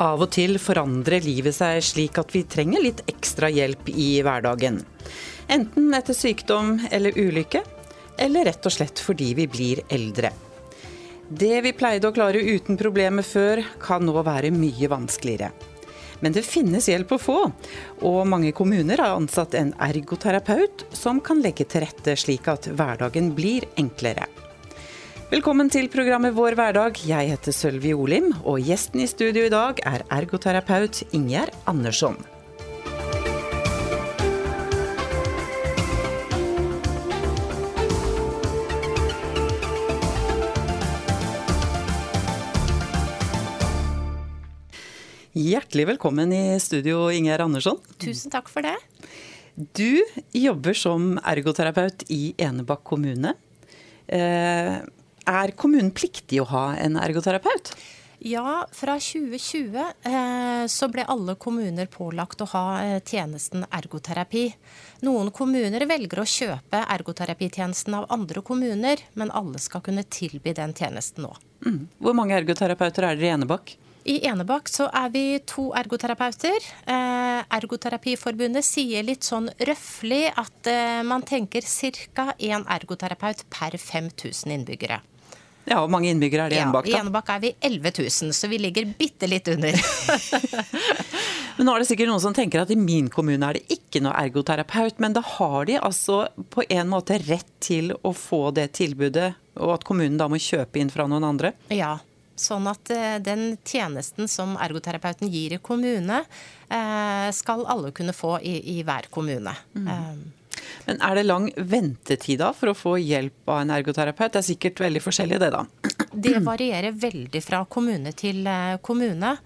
[0.00, 4.78] Av og til forandrer livet seg slik at vi trenger litt ekstra hjelp i hverdagen.
[5.52, 7.60] Enten etter sykdom eller ulykke,
[8.16, 10.32] eller rett og slett fordi vi blir eldre.
[11.28, 15.52] Det vi pleide å klare uten problemer før, kan nå være mye vanskeligere.
[16.24, 17.38] Men det finnes hjelp å få,
[18.04, 23.34] og mange kommuner har ansatt en ergoterapeut som kan legge til rette slik at hverdagen
[23.36, 24.26] blir enklere.
[25.30, 26.96] Velkommen til programmet Vår hverdag.
[27.06, 32.18] Jeg heter Sølvi Olim, og gjesten i studio i dag er ergoterapeut Ingjerd Andersson.
[45.38, 47.78] Hjertelig velkommen i studio, Ingjerd Andersson.
[48.02, 48.74] Tusen takk for det.
[49.54, 50.02] Du
[50.34, 53.38] jobber som ergoterapeut i Enebakk kommune.
[54.10, 54.80] Eh,
[55.30, 57.72] er kommunen pliktig å ha en ergoterapeut?
[58.20, 64.42] Ja, fra 2020 eh, så ble alle kommuner pålagt å ha eh, tjenesten ergoterapi.
[65.08, 70.76] Noen kommuner velger å kjøpe ergoterapitjenesten av andre kommuner, men alle skal kunne tilby den
[70.76, 71.32] tjenesten nå.
[71.64, 71.86] Mm.
[71.96, 73.78] Hvor mange ergoterapeuter er dere i Enebakk?
[74.04, 76.64] I Enebakk så er vi to ergoterapeuter.
[76.88, 81.64] Eh, Ergoterapiforbundet sier litt sånn røftlig at eh, man tenker
[82.12, 82.34] ca.
[82.36, 85.00] én ergoterapeut per 5000 innbyggere.
[85.68, 86.88] Ja, Hvor mange innbyggere er det i Enebakk?
[86.88, 89.76] Ja, I Enebakk er vi 11 000, så vi ligger bitte litt under.
[91.56, 94.02] men nå er det sikkert noen som tenker at i min kommune er det ikke
[94.02, 98.70] noe ergoterapeut, men da har de altså på en måte rett til å få det
[98.80, 101.54] tilbudet, og at kommunen da må kjøpe inn fra noen andre?
[101.68, 101.98] Ja,
[102.40, 106.22] Sånn at eh, den tjenesten som ergoterapeuten gir i kommune,
[106.72, 109.52] eh, skal alle kunne få i, i hver kommune.
[109.76, 110.22] Mm.
[110.86, 114.32] Men er det lang ventetid da for å få hjelp av en ergoterapeut?
[114.34, 115.64] Det er sikkert veldig forskjellig det, da.
[116.10, 119.36] Det varierer veldig fra kommune til eh, kommune.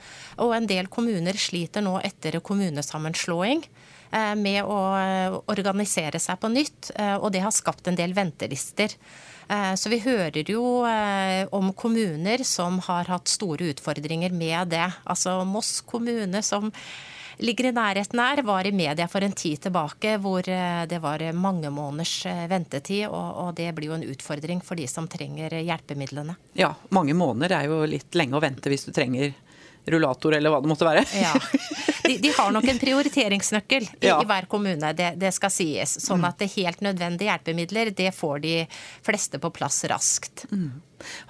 [0.43, 6.51] Og en del kommuner sliter nå etter kommunesammenslåing eh, med å eh, organisere seg på
[6.55, 8.97] nytt, og det har skapt en del ventelister.
[9.45, 10.63] Så vi hører jo
[11.53, 14.87] om kommuner som har hatt store utfordringer med det.
[15.05, 16.71] Altså Moss kommune som
[17.39, 21.23] ligger i nærheten her, var i media for en tid tilbake hvor eh, det var
[21.33, 23.07] mange måneders eh, ventetid.
[23.09, 26.37] Og, det blir jo en utfordring for de som trenger hjelpemidlene.
[26.59, 29.35] Ja, mange måneder er jo litt lenge å vente hvis du trenger
[29.87, 31.05] rullator eller hva det måtte være.
[31.19, 31.33] Ja.
[32.05, 34.19] De, de har nok en prioriteringsnøkkel i, ja.
[34.21, 35.95] i hver kommune, det, det, skal sies.
[36.05, 36.27] Sånn mm.
[36.29, 38.57] at det helt nødvendige hjelpemidler, det får de
[39.07, 40.45] fleste på plass raskt.
[40.53, 40.83] Mm.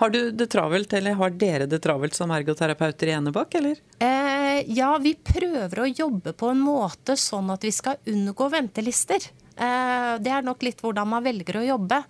[0.02, 3.78] Har du det travelt, eller har dere det travelt som ergoterapeuter i Enebakk, eller?
[4.02, 9.30] Eh, ja, vi prøver å jobbe på en måte sånn at vi skal unngå ventelister.
[9.54, 12.02] Eh, det er nok litt hvordan man velger å jobbe.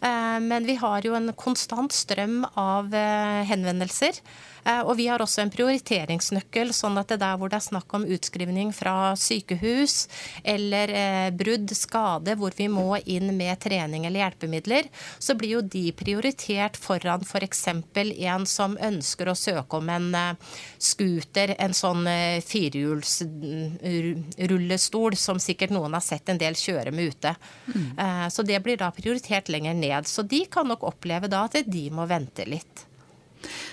[0.00, 4.22] Eh, men vi har jo en konstant strøm av eh, henvendelser.
[4.64, 7.94] Eh, og vi har også en prioriteringsnøkkel, sånn at det der hvor det er snakk
[7.96, 10.08] om utskrivning fra sykehus
[10.46, 14.84] eller eh, brudd, skade, hvor vi må inn med trening eller hjelpemidler,
[15.18, 17.62] så blir jo de prioritert foran f.eks.
[17.92, 20.36] For en som ønsker å søke om en eh,
[20.82, 22.06] scooter, en sånn
[22.46, 27.30] firehjulsrullestol som sikkert noen har sett en del kjøre med ute.
[27.72, 27.88] Mm.
[28.32, 30.02] Så det blir da prioritert lenger ned.
[30.08, 32.91] Så de kan nok oppleve da at de må vente litt.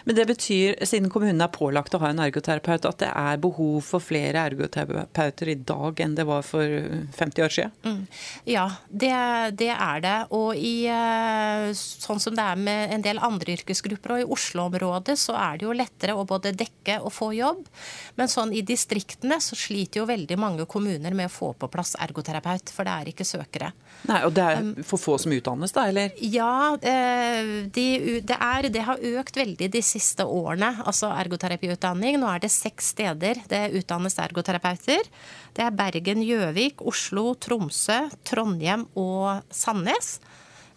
[0.08, 3.82] Men det betyr, siden kommunen er pålagt å ha en ergoterapeut, at det er behov
[3.86, 6.66] for flere ergoterapeuter i dag enn det var for
[7.18, 7.76] 50 år siden?
[7.84, 8.02] Mm.
[8.50, 9.14] Ja, det,
[9.60, 10.16] det, er det.
[10.36, 15.18] Og i, eh, sånn som det er med en del andre yrkesgrupper, og i Oslo-området,
[15.20, 17.66] så er det jo lettere å både dekke og få jobb.
[18.20, 21.96] Men sånn i distriktene så sliter jo veldig mange kommuner med å få på plass
[22.00, 23.74] ergoterapeut, for det er ikke søkere.
[24.08, 26.14] Nei, Og det er for få som utdannes, da, eller?
[26.24, 27.86] Ja, eh, de,
[28.24, 32.20] det, er, det har økt veldig de siste årene, altså ergoterapiutdanning.
[32.22, 35.10] Nå er det seks steder det utdannes ergoterapeuter.
[35.58, 40.18] Det er Bergen, Gjøvik, Oslo, Tromsø, Trondheim og Sandnes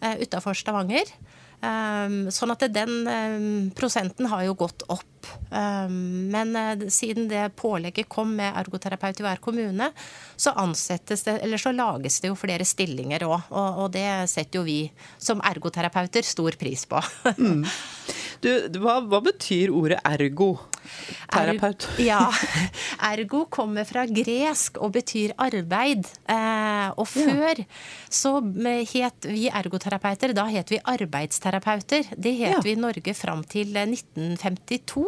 [0.02, 1.14] uh, utafor Stavanger.
[1.62, 5.11] Sånn at den prosenten har jo gått opp.
[5.50, 9.90] Um, men uh, siden det pålegget kom med ergoterapeut i hver kommune,
[10.36, 13.38] så ansettes det, eller så lages det jo flere stillinger òg.
[13.50, 14.80] Og, og, det setter jo vi
[15.18, 17.00] som ergoterapeuter stor pris på.
[17.38, 17.64] mm.
[18.44, 18.52] du,
[18.82, 20.54] hva, hva, betyr ordet ergo?
[21.30, 21.86] Terapeut.
[21.96, 22.20] Er, ja.
[23.12, 26.08] Ergo kommer fra gresk og betyr arbeid.
[26.26, 27.66] Eh, og før ja.
[28.10, 28.34] så
[28.92, 32.12] het vi ergoterapeuter, da het vi arbeidsterapeuter.
[32.16, 32.62] Det het ja.
[32.64, 35.06] vi i Norge fram til 1952.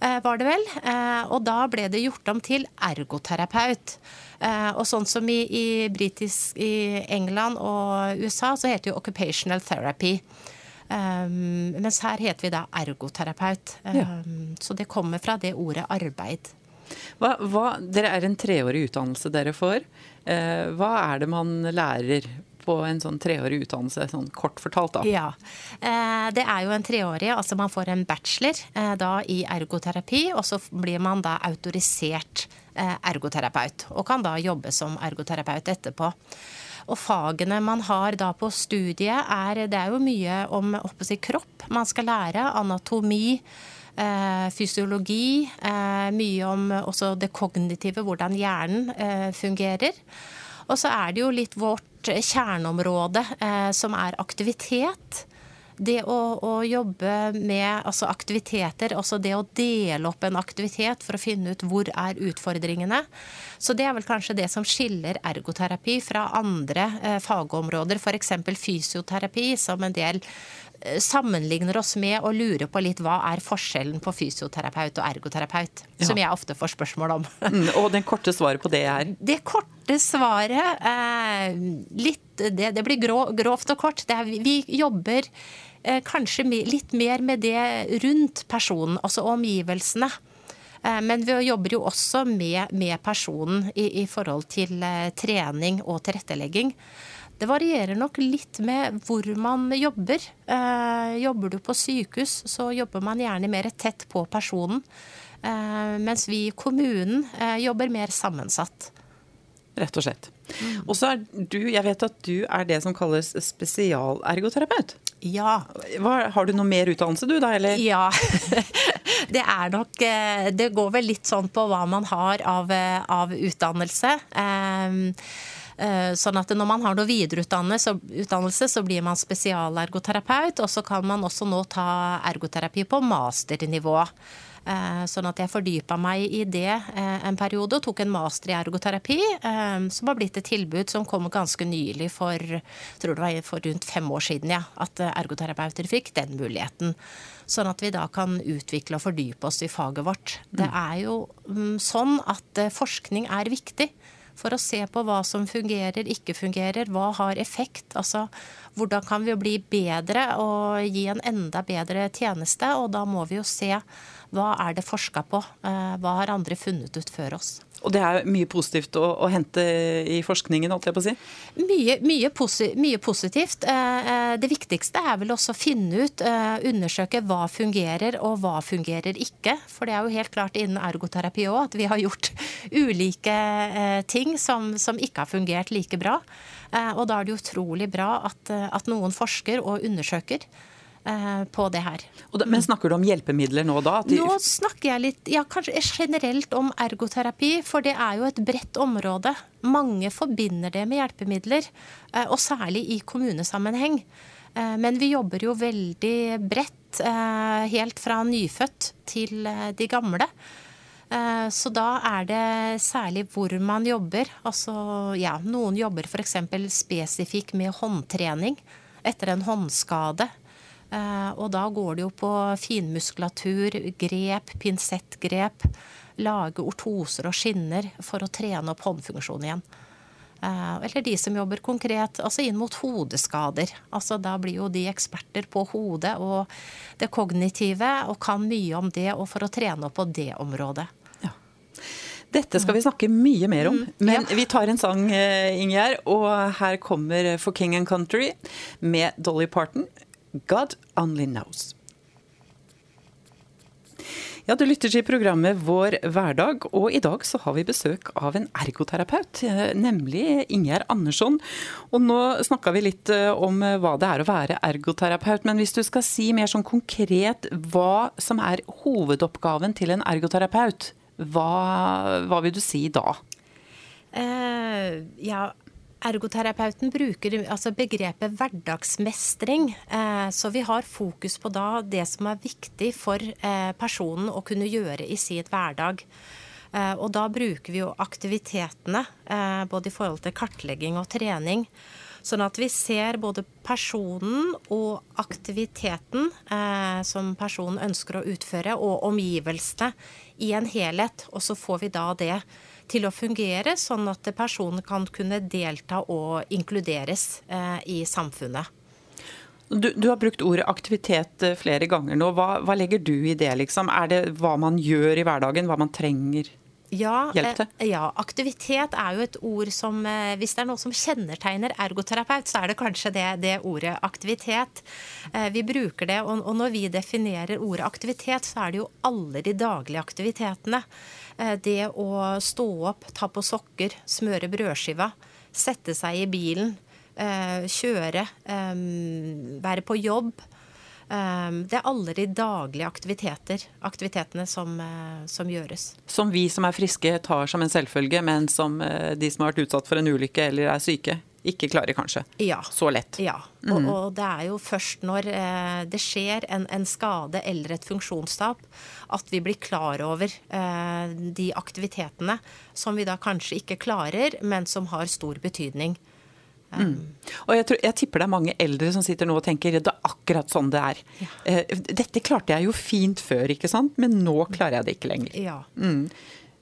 [0.00, 0.62] Eh, var det vel.
[0.80, 3.98] Eh, og da ble det gjort om til ergoterapeut.
[4.40, 9.00] Eh, og sånn som i, i, britisk, i England og USA, så heter det jo
[9.00, 10.16] occupational therapy.
[10.90, 13.76] Um, mens her heter vi da ergoterapeut.
[13.84, 14.06] Um, ja.
[14.58, 16.48] Så det kommer fra det ordet arbeid.
[17.20, 19.84] Hva, hva, dere er en treårig utdannelse dere får.
[20.24, 22.26] Uh, hva er det man lærer
[22.64, 24.98] på en sånn treårig utdannelse, sånn kort fortalt?
[24.98, 25.04] da?
[25.08, 29.42] Ja, uh, Det er jo en treårig, altså man får en bachelor uh, da i
[29.44, 32.48] ergoterapi, og så blir man da autorisert
[32.80, 36.06] ergoterapeut, og kan da jobbe som ergoterapeut etterpå.
[36.88, 41.66] Og fagene man har da på studiet, er Det er jo mye om si, kropp
[41.68, 42.46] man skal lære.
[42.56, 43.40] Anatomi.
[43.96, 45.50] Eh, fysiologi.
[45.62, 49.92] Eh, mye om også det kognitive, hvordan hjernen eh, fungerer.
[50.70, 55.26] Og så er det jo litt vårt kjerneområde, eh, som er aktivitet
[55.80, 61.16] det å, å, jobbe med altså aktiviteter, altså det å dele opp en aktivitet for
[61.16, 63.00] å finne ut hvor er utfordringene.
[63.56, 68.34] Så det er vel kanskje det som skiller ergoterapi fra andre eh, fagområder, f.eks.
[68.60, 70.69] fysioterapi, som en del eh,
[71.02, 75.84] sammenligner oss med og lurer på litt hva er forskjellen på fysioterapeut og ergoterapeut.
[75.98, 76.08] Ja.
[76.08, 77.28] Som jeg ofte får spørsmål om.
[77.50, 79.08] Mm, og den korte svaret på det er?
[79.18, 81.56] Det korte svaret eh,
[81.98, 84.04] litt, det, det, blir grov, grovt og kort.
[84.06, 85.26] Er, vi jobber
[85.82, 90.10] Eh, kanskje litt mer med det rundt personen, altså omgivelsene.
[90.82, 95.80] Eh, men vi jobber jo også med, med personen i, i, forhold til eh, trening
[95.86, 96.74] og tilrettelegging.
[97.40, 100.20] Det varierer nok litt med hvor man jobber.
[101.16, 104.82] jobber du på sykehus, så jobber man gjerne mer tett på personen.
[106.04, 107.24] mens vi i kommunen
[107.56, 108.90] jobber mer sammensatt.
[109.80, 110.30] Rett og slett.
[110.86, 114.96] Og så er du, jeg vet at du er det som kalles spesialergoterapeut.
[115.20, 115.60] Ja.
[116.00, 117.80] Hva, har du noe mer utdannelse du da, eller?
[117.80, 118.08] Ja.
[119.30, 123.02] Det er nok eh, Det går vel litt sånn på hva man har av, eh,
[123.04, 124.14] av utdannelse.
[125.76, 130.62] Eh, sånn at når man har noe videreutdannelse, så blir man spesialergoterapeut.
[130.64, 133.98] Og så kan man også nå ta ergoterapi på masternivå.
[134.60, 138.52] Eh, sånn at jeg fordypa meg i det eh, en periode og tok en master
[138.52, 142.44] i ergoterapi, som har blitt et tilbud som kom ganske nylig for,
[143.00, 146.92] tror det var for rundt fem år siden, ja, at ergoterapeuter fikk den muligheten.
[147.50, 150.36] Sånn at vi da kan utvikle og fordype oss i faget vårt.
[150.52, 150.76] Det mm.
[150.84, 151.16] er jo
[151.48, 153.88] mm, sånn at forskning er viktig
[154.40, 157.92] for å se på hva som fungerer, ikke fungerer, hva har effekt.
[157.98, 158.26] Altså
[158.78, 162.72] hvordan kan vi bli bedre og gi en enda bedre tjeneste.
[162.80, 163.74] Og da må vi jo se
[164.34, 165.40] hva er det forska på?
[165.66, 167.58] Eh, hva har andre funnet ut før oss?
[167.80, 169.62] Og det er mye positivt å, å hente
[170.04, 171.14] i forskningen, holdt jeg på å si?
[171.64, 173.64] Mye, mye, posi mye, positivt.
[173.64, 176.22] Eh, eh, det viktigste er vel også å finne ut,
[176.70, 179.56] undersøke hva fungerer og hva fungerer ikke.
[179.72, 182.32] For det er jo helt klart innen ergoterapi òg at vi har gjort
[182.84, 183.36] ulike
[184.12, 186.20] ting som, som ikke har fungert like bra.
[186.94, 190.44] Og da er det utrolig bra at, at noen forsker og undersøker.
[191.04, 192.02] Eh, på det her.
[192.46, 194.02] Men Snakker du om hjelpemidler nå da?
[194.04, 198.76] Nå snakker jeg litt, ja, kanskje generelt om ergoterapi, for det er jo et bredt
[198.76, 199.32] område.
[199.64, 201.70] Mange forbinder det med hjelpemidler,
[202.12, 203.96] eh, og særlig i kommunesammenheng.
[204.52, 206.76] Eh, men vi jobber jo veldig bredt,
[207.70, 209.46] helt fra nyfødt til
[209.78, 210.26] de gamle.
[211.54, 214.26] Så da er det særlig hvor man jobber.
[214.42, 214.74] Altså,
[215.14, 216.34] ja, noen jobber f.eks.
[216.74, 218.58] spesifikt med håndtrening
[219.06, 220.26] etter en håndskade.
[220.90, 225.66] Eh, og da går det jo på finmuskulatur, grep, pinsettgrep.
[226.20, 229.62] Lage ortoser og skinner for å trene opp håndfunksjonen igjen.
[230.42, 233.70] Eh, eller de som jobber konkret altså inn mot hodeskader.
[233.94, 236.50] Altså Da blir jo de eksperter på hodet og
[236.98, 240.88] det kognitive og kan mye om det og for å trene opp på det området.
[241.22, 241.34] Ja.
[242.32, 246.00] Dette skal vi snakke mye mer om, mm, men vi tar en sang, eh, Ingjerd.
[246.06, 246.26] Og
[246.58, 248.32] her kommer For King and Country
[248.80, 249.86] med Dolly Parton.
[250.32, 251.74] God Only Knows.
[254.48, 258.34] Ja, Du lytter til programmet Vår hverdag, og i dag så har vi besøk av
[258.34, 261.38] en ergoterapeut, eh, nemlig Ingjerd Andersson.
[261.92, 265.60] Og nå snakka vi litt eh, om eh, hva det er å være ergoterapeut, men
[265.60, 272.24] hvis du skal si mer sånn konkret hva som er hovedoppgaven til en ergoterapeut, hva,
[272.26, 273.18] hva vil du si da?
[274.10, 275.52] Uh, ja,
[276.00, 279.66] Ergoterapeuten bruker altså begrepet hverdagsmestring.
[279.92, 284.40] Eh, så vi har fokus på da det som er viktig for eh, personen å
[284.40, 286.00] kunne gjøre i sin hverdag.
[286.72, 289.04] Eh, og da bruker vi jo aktivitetene,
[289.68, 291.66] både i forhold til kartlegging og trening.
[292.24, 296.28] Sånn at vi ser både personen og aktiviteten
[297.06, 299.94] som personen ønsker å utføre, og omgivelsene
[300.44, 301.24] i en helhet.
[301.32, 302.34] Og så får vi da det
[302.90, 308.76] til å fungere, sånn at personen kan kunne delta og inkluderes eh, i samfunnet.
[309.70, 312.32] Du, du, har brukt ordet aktivitet eh, flere ganger nå.
[312.34, 313.92] Hva, hva, legger du i det, liksom?
[313.92, 316.56] Er det hva man gjør i hverdagen, hva man trenger
[316.90, 317.30] ja?
[317.38, 320.00] Eh, ja, aktivitet er jo et ord som
[320.40, 324.82] Hvis det er noe som kjennetegner ergoterapeut, så er det kanskje det, det ordet aktivitet.
[325.54, 329.44] Vi bruker det, og, og når vi definerer ordet aktivitet, så er det jo alle
[329.46, 330.82] de daglige aktivitetene.
[331.36, 335.10] Det å stå opp, ta på sokker, smøre brødskiva,
[335.52, 336.74] sette seg i bilen
[337.20, 338.74] Eh, kjøre, eh,
[339.60, 340.32] være på jobb.
[341.10, 344.80] Eh, det er alle de daglige aktiviteter, aktivitetene som,
[345.26, 345.96] som, gjøres.
[346.06, 349.66] Som vi som er friske tar som en selvfølge, men som de som har vært
[349.66, 352.22] utsatt for en ulykke eller er syke, ikke klarer kanskje.
[352.44, 352.60] Ja.
[352.70, 353.16] Så lett.
[353.22, 353.38] Ja.
[353.64, 353.88] Og, mm.
[353.88, 358.62] og, det er jo først når eh, det skjer en, en, skade eller et funksjonstap,
[359.16, 362.38] at vi blir klar over eh, de aktivitetene
[362.76, 365.96] som vi da kanskje ikke klarer, men som har stor betydning.
[366.70, 366.92] Mm.
[367.48, 369.90] Og jeg, tror, jeg, tipper det er mange eldre som sitter nå og tenker det
[369.90, 371.00] er akkurat sånn det er.
[371.18, 371.30] Ja.
[371.50, 373.96] Eh, dette klarte jeg jo fint før, ikke sant?
[374.00, 375.40] men nå klarer jeg det ikke lenger.
[375.40, 375.56] Ja.
[375.74, 376.04] Mm.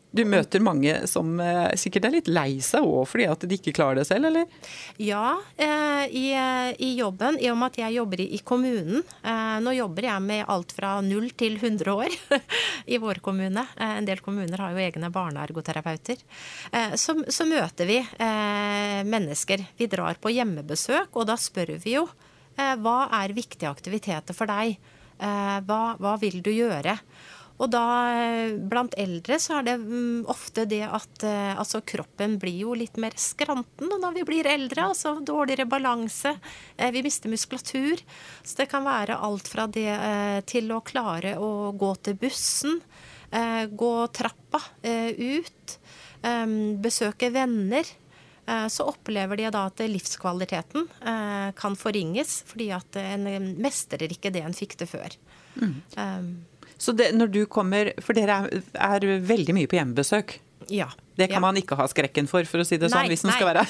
[0.08, 3.74] Du møter mange som eh, sikkert er litt lei seg òg fordi at de ikke
[3.76, 4.46] klarer det selv, eller?
[4.96, 9.04] Ja, eh, i, eh, i, jobben, i og med at jeg jobber i, i kommunen.
[9.20, 12.16] Eh, nå jobber jeg med alt fra 0 til 100 år
[12.96, 13.66] i vår kommune.
[13.76, 16.24] Eh, en del kommuner har jo egne barneergoterapeuter.
[16.72, 18.00] Eh, så, så, møter vi
[19.08, 19.62] mennesker.
[19.78, 22.08] Vi drar på hjemmebesøk, og da spør vi jo
[22.58, 24.74] hva er viktige aktiviteter for deg?
[25.18, 26.96] Hva, hva vil du gjøre?
[27.58, 27.84] Og da,
[28.14, 32.76] eh, blant eldre, så er det mm, ofte det at eh, altså, kroppen blir jo
[32.78, 34.86] litt mer skranten når vi blir eldre.
[34.92, 36.36] Altså dårligere balanse.
[36.76, 38.02] Eh, vi mister muskulatur.
[38.44, 39.90] Så det kan være alt fra det
[40.48, 42.78] til å klare å gå til bussen,
[43.28, 45.74] gå trappa ut,
[46.80, 47.90] besøke venner
[48.72, 50.86] så opplever de da at livskvaliteten
[51.58, 53.28] kan forringes, fordi at en
[53.60, 55.18] mestrer ikke det en fikk til før.
[55.60, 55.74] Mm.
[56.78, 60.38] Så det, når du kommer For dere er, er veldig mye på hjemmebesøk?
[60.70, 60.88] Ja.
[61.18, 61.40] Det kan ja.
[61.42, 63.64] man ikke ha skrekken for, for å si det sånn, hvis man skal være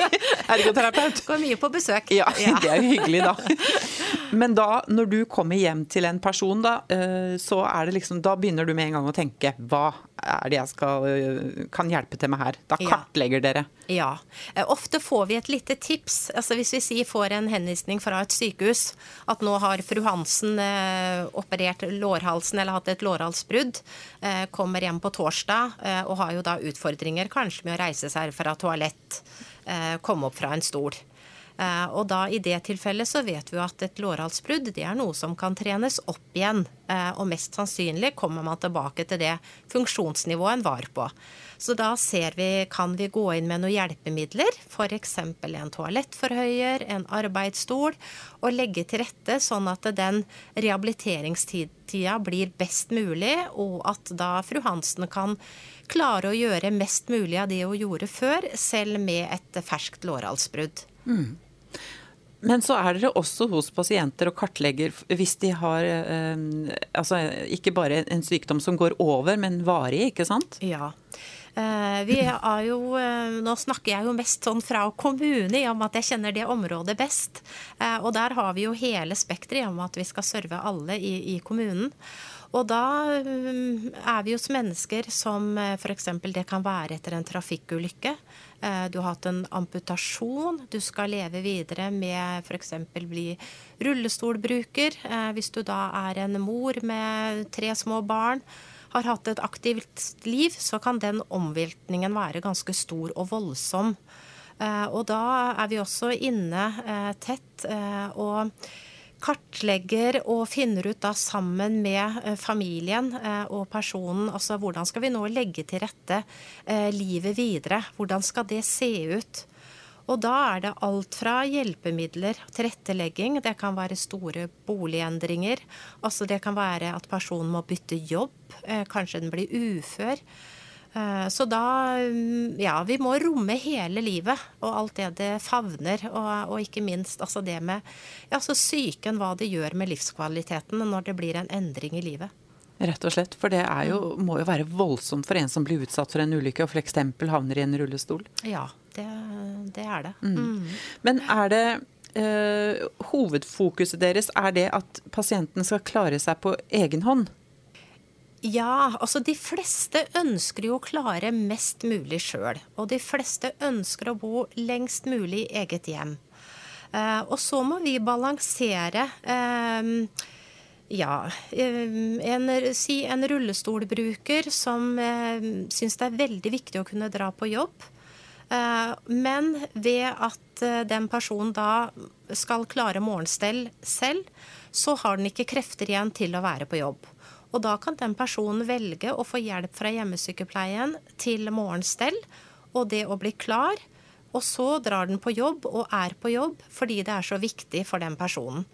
[0.56, 1.20] ergoterapeut.
[1.26, 2.12] Går mye på besøk.
[2.16, 3.34] Ja, ja, det er jo hyggelig, da.
[4.30, 8.22] Men da, når du kommer hjem til en person, da, eh, så er det liksom
[8.24, 11.90] Da begynner du med en gang å tenke Hva er det jeg skal, eh, kan
[11.92, 12.56] hjelpe til med her?
[12.66, 13.66] Da kartlegger dere.
[13.92, 14.16] Ja.
[14.54, 16.30] Eh, ofte får vi et lite tips.
[16.34, 18.94] Altså Hvis vi sier får en henvisning fra et sykehus
[19.28, 20.56] at nå har fru Hansen
[21.36, 23.80] operert lårhalsen eller hatt et lårhalsbrudd,
[24.50, 28.54] kommer hjem på torsdag og har jo da utfordringer kanskje med å reise seg fra
[28.58, 29.20] toalett,
[29.66, 30.96] eh, komme opp fra en stol.
[31.56, 34.96] Eh, og da i det tilfellet så vet vi jo at et lårhalsbrudd det er
[34.98, 36.66] noe som kan trenes opp igjen.
[36.92, 39.34] Eh, og mest sannsynlig kommer man tilbake til det
[39.72, 41.08] funksjonsnivået en var på.
[41.56, 45.14] Så da ser vi, kan vi gå inn med noen hjelpemidler, f.eks.
[45.18, 47.96] en toalettforhøyer, en arbeidsstol,
[48.42, 50.20] og legge til rette sånn at den
[50.52, 55.38] rehabiliteringstida blir best mulig, og at da fru Hansen kan
[55.88, 60.84] klare å gjøre mest mulig av det hun gjorde før, selv med et ferskt lårhalsbrudd.
[61.08, 61.38] Mm.
[62.46, 66.44] Men så er dere også hos pasienter og kartlegger hvis de har eh,
[66.96, 67.20] altså
[67.52, 70.60] ikke bare en sykdom som går over, men varig, ikke sant?
[70.64, 70.92] Ja.
[71.56, 75.78] Eh, vi er jo, eh, nå snakker jeg jo mest sånn fra kommune, i og
[75.78, 77.40] med at jeg kjenner det området best.
[77.80, 80.60] Eh, og der har vi jo hele spekteret i og med at vi skal serve
[80.60, 81.94] alle i, i kommunen.
[82.54, 82.82] Og da
[83.18, 86.06] er vi hos mennesker som f.eks.
[86.22, 88.12] det kan være etter en trafikkulykke.
[88.90, 90.62] Du har hatt en amputasjon.
[90.70, 92.72] Du skal leve videre med f.eks.
[92.94, 93.26] bli
[93.82, 94.96] rullestolbruker.
[95.36, 98.40] Hvis du da er en mor med tre små barn
[98.96, 103.94] har hatt et aktivt liv, så kan den omveltningen være ganske stor og voldsom.
[104.56, 105.22] Eh, og da
[105.52, 108.52] er vi også inne eh, tett eh, og
[109.24, 113.08] kartlegger og finner ut da sammen med familien
[113.48, 116.20] og personen altså hvordan skal vi nå legge til rette
[116.92, 117.80] livet videre.
[117.96, 119.46] Hvordan skal det se ut?
[120.06, 125.62] Og da er det alt fra hjelpemidler, tilrettelegging, det kan være store boligendringer.
[126.06, 130.22] Altså det kan være at personen må bytte jobb, eh, kanskje den blir ufør.
[130.96, 136.00] Eh, så da mm, Ja, vi må romme hele livet og alt det det favner.
[136.08, 137.84] Og, og ikke minst altså det med
[138.30, 142.32] ja, så psyken, hva det gjør med livskvaliteten når det blir en endring i livet.
[142.76, 143.36] Rett og slett.
[143.40, 146.64] For det jo, må jo være voldsomt for en som blir utsatt for en ulykke
[146.64, 146.98] og f.eks.
[147.28, 148.24] havner i en rullestol.
[148.44, 149.06] Ja, det,
[149.76, 150.14] det er det.
[150.24, 150.36] Mm.
[150.36, 150.74] Mm.
[151.08, 151.64] Men er det
[152.16, 157.32] eh, hovedfokuset deres er det at pasienten skal klare seg på egen hånd?
[158.46, 162.60] Ja, altså de fleste ønsker jo å klare mest mulig sjøl.
[162.78, 166.14] Og de fleste ønsker å bo lengst mulig i eget hjem.
[166.92, 169.90] Eh, og så må vi balansere eh,
[170.94, 171.16] ja,
[171.50, 177.50] en, si en rullestolbruker som eh, syns det er veldig viktig å kunne dra på
[177.50, 177.88] jobb.
[178.48, 181.88] Eh, men ved at eh, den personen da
[182.30, 184.30] skal klare morgenstell selv,
[184.70, 187.10] så har den ikke krefter igjen til å være på jobb.
[187.54, 192.16] Og da kan den personen velge å få hjelp fra hjemmesykepleien til morgenstell
[192.76, 193.78] og det å bli klar.
[194.36, 197.86] Og så drar den på jobb og er på jobb fordi det er så viktig
[197.88, 198.66] for den personen.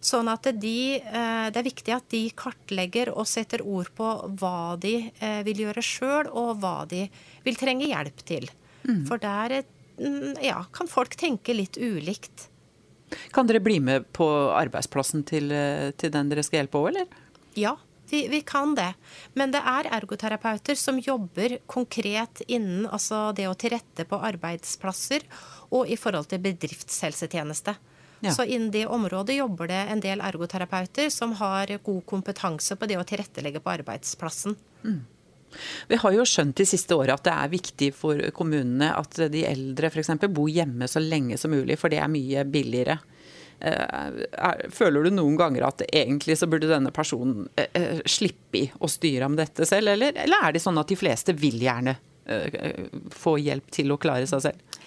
[0.00, 4.06] Sånn at de, eh, Det er viktig at de kartlegger og setter ord på
[4.40, 7.10] hva de eh, vil gjøre sjøl, og hva de
[7.44, 8.48] vil trenge hjelp til.
[8.88, 9.04] Mm.
[9.06, 9.62] For der
[10.00, 12.48] mm, ja, kan folk tenke litt ulikt.
[13.34, 14.24] Kan dere bli med på
[14.56, 17.20] arbeidsplassen til, eh, til den dere skal hjelpe òg, eller?
[17.58, 17.76] Ja,
[18.10, 18.92] vi, vi, kan det.
[19.38, 25.26] Men det er ergoterapeuter som jobber konkret innen altså det å tilrette på arbeidsplasser
[25.70, 27.76] og i forhold til bedriftshelsetjeneste.
[28.20, 28.34] Ja.
[28.36, 32.98] Så innen det området jobber det en del ergoterapeuter som har god kompetanse på det
[33.00, 34.58] å tilrettelegge på arbeidsplassen.
[34.84, 35.00] Mm.
[35.88, 39.44] Vi har jo skjønt de siste åra at det er viktig for kommunene at de
[39.48, 40.12] eldre f.eks.
[40.28, 43.00] bor hjemme så lenge som mulig, for det er mye billigere.
[43.60, 48.64] Eh, føler du noen ganger at egentlig så burde denne personen eh, eh, slippe i
[48.80, 51.98] å styre med dette selv, eller, eller er det sånn at de fleste vil gjerne
[53.16, 54.80] få hjelp til å klare seg selv?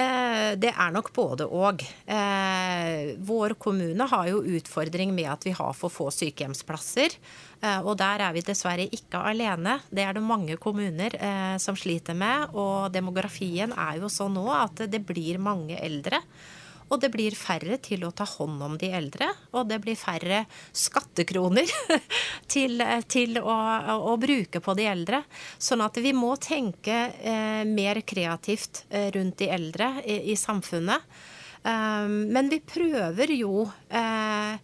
[0.00, 1.82] Eh, det er nok både og.
[2.06, 7.16] Eh, vår kommune har jo utfordring med at vi har for få sykehjemsplasser.
[7.60, 9.80] Eh, og der er vi dessverre ikke alene.
[9.90, 11.16] Det er det mange kommuner
[11.60, 12.54] som sliter med.
[12.54, 16.22] Og demografien er jo sånn nå at det blir mange eldre.
[16.90, 19.28] Og det blir færre til å ta hånd om de eldre.
[19.54, 20.42] Og det blir færre
[20.74, 21.70] skattekroner
[22.52, 23.56] til, til å,
[23.94, 25.22] å, bruke på de eldre.
[25.58, 31.06] Sånn at vi må tenke eh, mer kreativt eh, rundt de eldre i, i samfunnet.
[31.60, 34.56] Um, men vi prøver jo eh,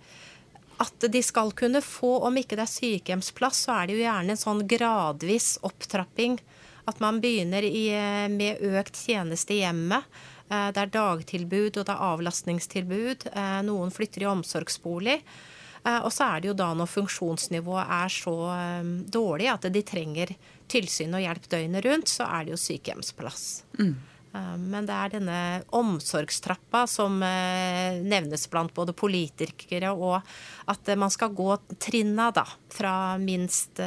[0.81, 4.35] at de skal kunne få, om ikke det er sykehjemsplass, så er det jo gjerne
[4.35, 6.39] en sånn gradvis opptrapping.
[6.87, 10.05] At man begynner i, eh, med økt tjeneste i hjemmet.
[10.47, 13.29] Eh, det er dagtilbud og det er avlastningstilbud.
[13.33, 15.21] Eh, noen flytter i omsorgsbolig.
[15.83, 18.37] Eh, og så er det jo da når funksjonsnivået er så
[19.19, 20.35] dårlig at de trenger
[20.71, 23.49] tilsyn og hjelp døgnet rundt, så er det jo sykehjemsplass.
[23.79, 23.97] Mm.
[24.37, 25.37] Men det er denne
[25.73, 30.19] omsorgstrappa som nevnes blant både politikere, og
[30.69, 33.81] at man skal gå trinna da, fra minst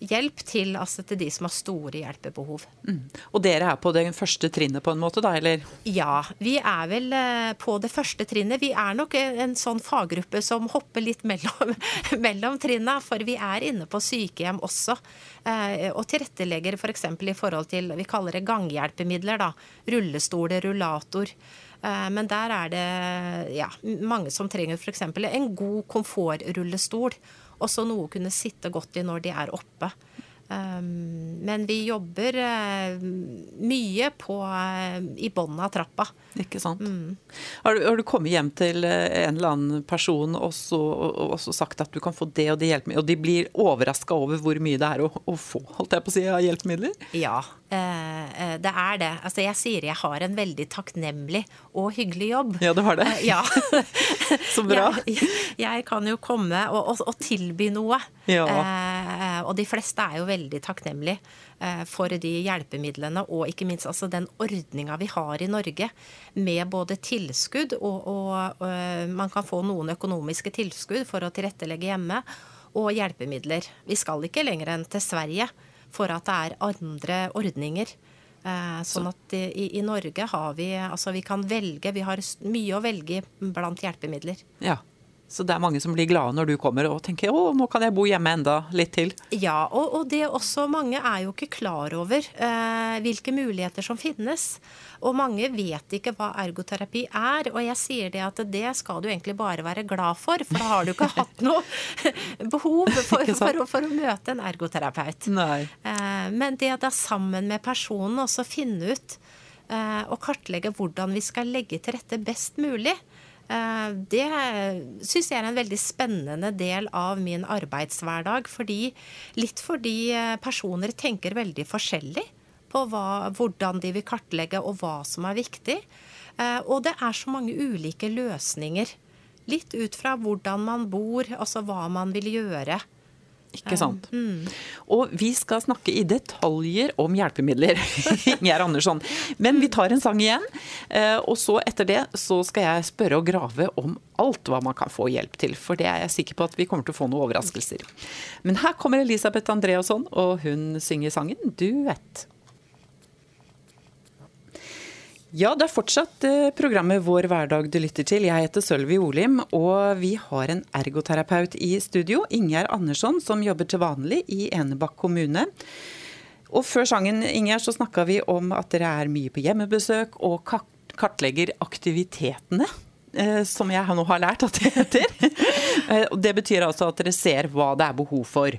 [0.00, 2.64] hjelp til, altså til de som har store hjelpebehov.
[2.86, 3.00] Mm.
[3.32, 5.64] Og dere er på det første trinnet på en måte, da, eller?
[5.88, 8.62] Ja, vi er vel eh, på det første trinnet.
[8.62, 11.74] Vi er nok en sånn faggruppe som hopper litt mellom,
[12.26, 14.98] mellom trinna, for vi er inne på sykehjem også.
[15.46, 17.06] Eh, og tilrettelegger f.eks.
[17.06, 19.40] For i forhold til vi kaller det ganghjelpemidler.
[19.40, 19.52] da,
[19.92, 21.32] Rullestoler, rullator.
[21.82, 22.86] Eh, men der er det
[23.56, 23.70] ja,
[24.02, 25.02] mange som trenger f.eks.
[25.06, 27.16] en god komfortrullestol
[27.62, 29.90] også noe å kunne sitte godt i når de er oppe.
[30.48, 33.02] Um, men vi jobber uh,
[33.58, 36.06] mye på, uh, i bunnen av trappa.
[36.38, 36.80] Ikke sant.
[36.80, 37.16] Mm.
[37.64, 41.18] Har, du, har, du, kommet hjem til uh, en eller annen person og så, og,
[41.34, 44.14] og så sagt at du kan få det og det hjelpemidler, og de blir overraska
[44.14, 46.94] over hvor mye det er å, å, få holdt jeg på å si, av hjelpemidler?
[47.16, 49.10] Ja, det er det.
[49.26, 51.42] Altså, jeg sier jeg har en veldig takknemlig
[51.74, 52.52] og hyggelig jobb.
[52.62, 53.08] Ja, du har det?
[53.26, 53.40] ja.
[54.54, 54.92] så bra.
[55.06, 55.26] Jeg,
[55.58, 57.98] jeg, kan jo komme og, og tilby noe.
[58.28, 58.44] Ja.
[59.46, 61.18] Og de fleste er jo veldig takknemlige
[61.60, 65.90] eh, for de hjelpemidlene og ikke minst altså den ordninga vi har i Norge
[66.34, 71.32] med både tilskudd og, og, og eh, man kan få noen økonomiske tilskudd for å
[71.34, 72.22] tilrettelegge hjemme,
[72.76, 73.64] og hjelpemidler.
[73.88, 75.46] Vi skal ikke lenger enn til Sverige
[75.94, 77.92] for at det er andre ordninger.
[78.46, 82.76] Eh, sånn at i, i, Norge har vi altså vi kan velge, vi har mye
[82.76, 84.44] å velge blant hjelpemidler.
[84.62, 84.76] Ja.
[85.28, 87.82] Så det er mange som blir glade når du kommer og tenker å, nå kan
[87.82, 89.10] jeg bo hjemme enda litt til.
[89.34, 93.98] Ja, og, og det også mange er jo ikke klar over eh, hvilke muligheter som
[93.98, 94.46] finnes.
[95.02, 97.50] Og mange vet ikke hva ergoterapi er.
[97.52, 100.70] Og jeg sier det at det skal du egentlig bare være glad for, for da
[100.70, 101.62] har du ikke hatt noe
[102.54, 105.26] behov for, for, for, å møte en ergoterapeut.
[105.26, 109.18] Eh, men det da sammen med personen også finne ut
[109.74, 112.94] eh, og kartlegge hvordan vi skal legge til rette best mulig.
[113.46, 114.26] Eh, det
[115.06, 118.50] syns jeg er en veldig spennende del av min arbeidshverdag.
[118.50, 118.90] Fordi,
[119.38, 122.26] litt fordi eh, personer tenker veldig forskjellig
[122.72, 125.78] på hva, hvordan de vil kartlegge og hva som er viktig.
[126.36, 128.96] Eh, og det er så mange ulike løsninger.
[129.46, 132.80] Litt ut fra hvordan man bor, altså hva man vil gjøre.
[133.56, 134.08] Ikke sant.
[134.12, 134.46] Mm.
[134.96, 137.80] Og vi skal snakke i detaljer om hjelpemidler,
[138.36, 139.02] Ingjerd Andersson.
[139.42, 140.44] Men vi tar en sang igjen.
[140.88, 144.76] Eh, og så etter det så skal jeg spørre og grave om alt hva man
[144.76, 145.56] kan få hjelp til.
[145.58, 147.84] For det er jeg sikker på at vi kommer til å få noen overraskelser.
[148.46, 152.26] Men her kommer Elisabeth Andreasson, og hun synger sangen 'Duett'.
[155.36, 158.24] Ja, det er fortsatt eh, programmet Vår hverdag du lytter til.
[158.24, 163.68] Jeg heter Sølvi Olim, og vi har en ergoterapeut i studio, Ingjerd Andersson, som jobber
[163.68, 165.44] til vanlig i Enebakk kommune.
[166.56, 170.56] Og før sangen, Ingjerd, så snakka vi om at dere er mye på hjemmebesøk og
[170.96, 172.70] kartlegger aktivitetene
[173.48, 175.06] som jeg nå har lært at det heter.
[175.86, 178.54] Eh, det betyr altså at dere ser hva det er behov for.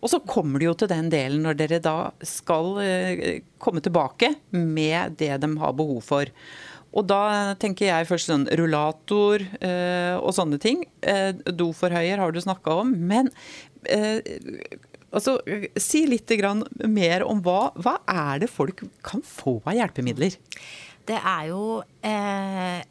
[0.00, 3.20] Og så kommer det jo til den delen når dere da skal eh,
[3.62, 6.32] komme tilbake med det de har behov for.
[6.96, 9.44] Og da tenker jeg først sånn rullator
[10.22, 10.84] og sånne ting.
[11.44, 12.92] Doforhøyer har du snakka om.
[13.10, 13.30] Men
[15.14, 15.38] altså,
[15.74, 16.30] si litt
[16.86, 20.38] mer om hva, hva er det folk kan få av hjelpemidler?
[21.04, 21.64] Det er jo
[22.00, 22.23] eh,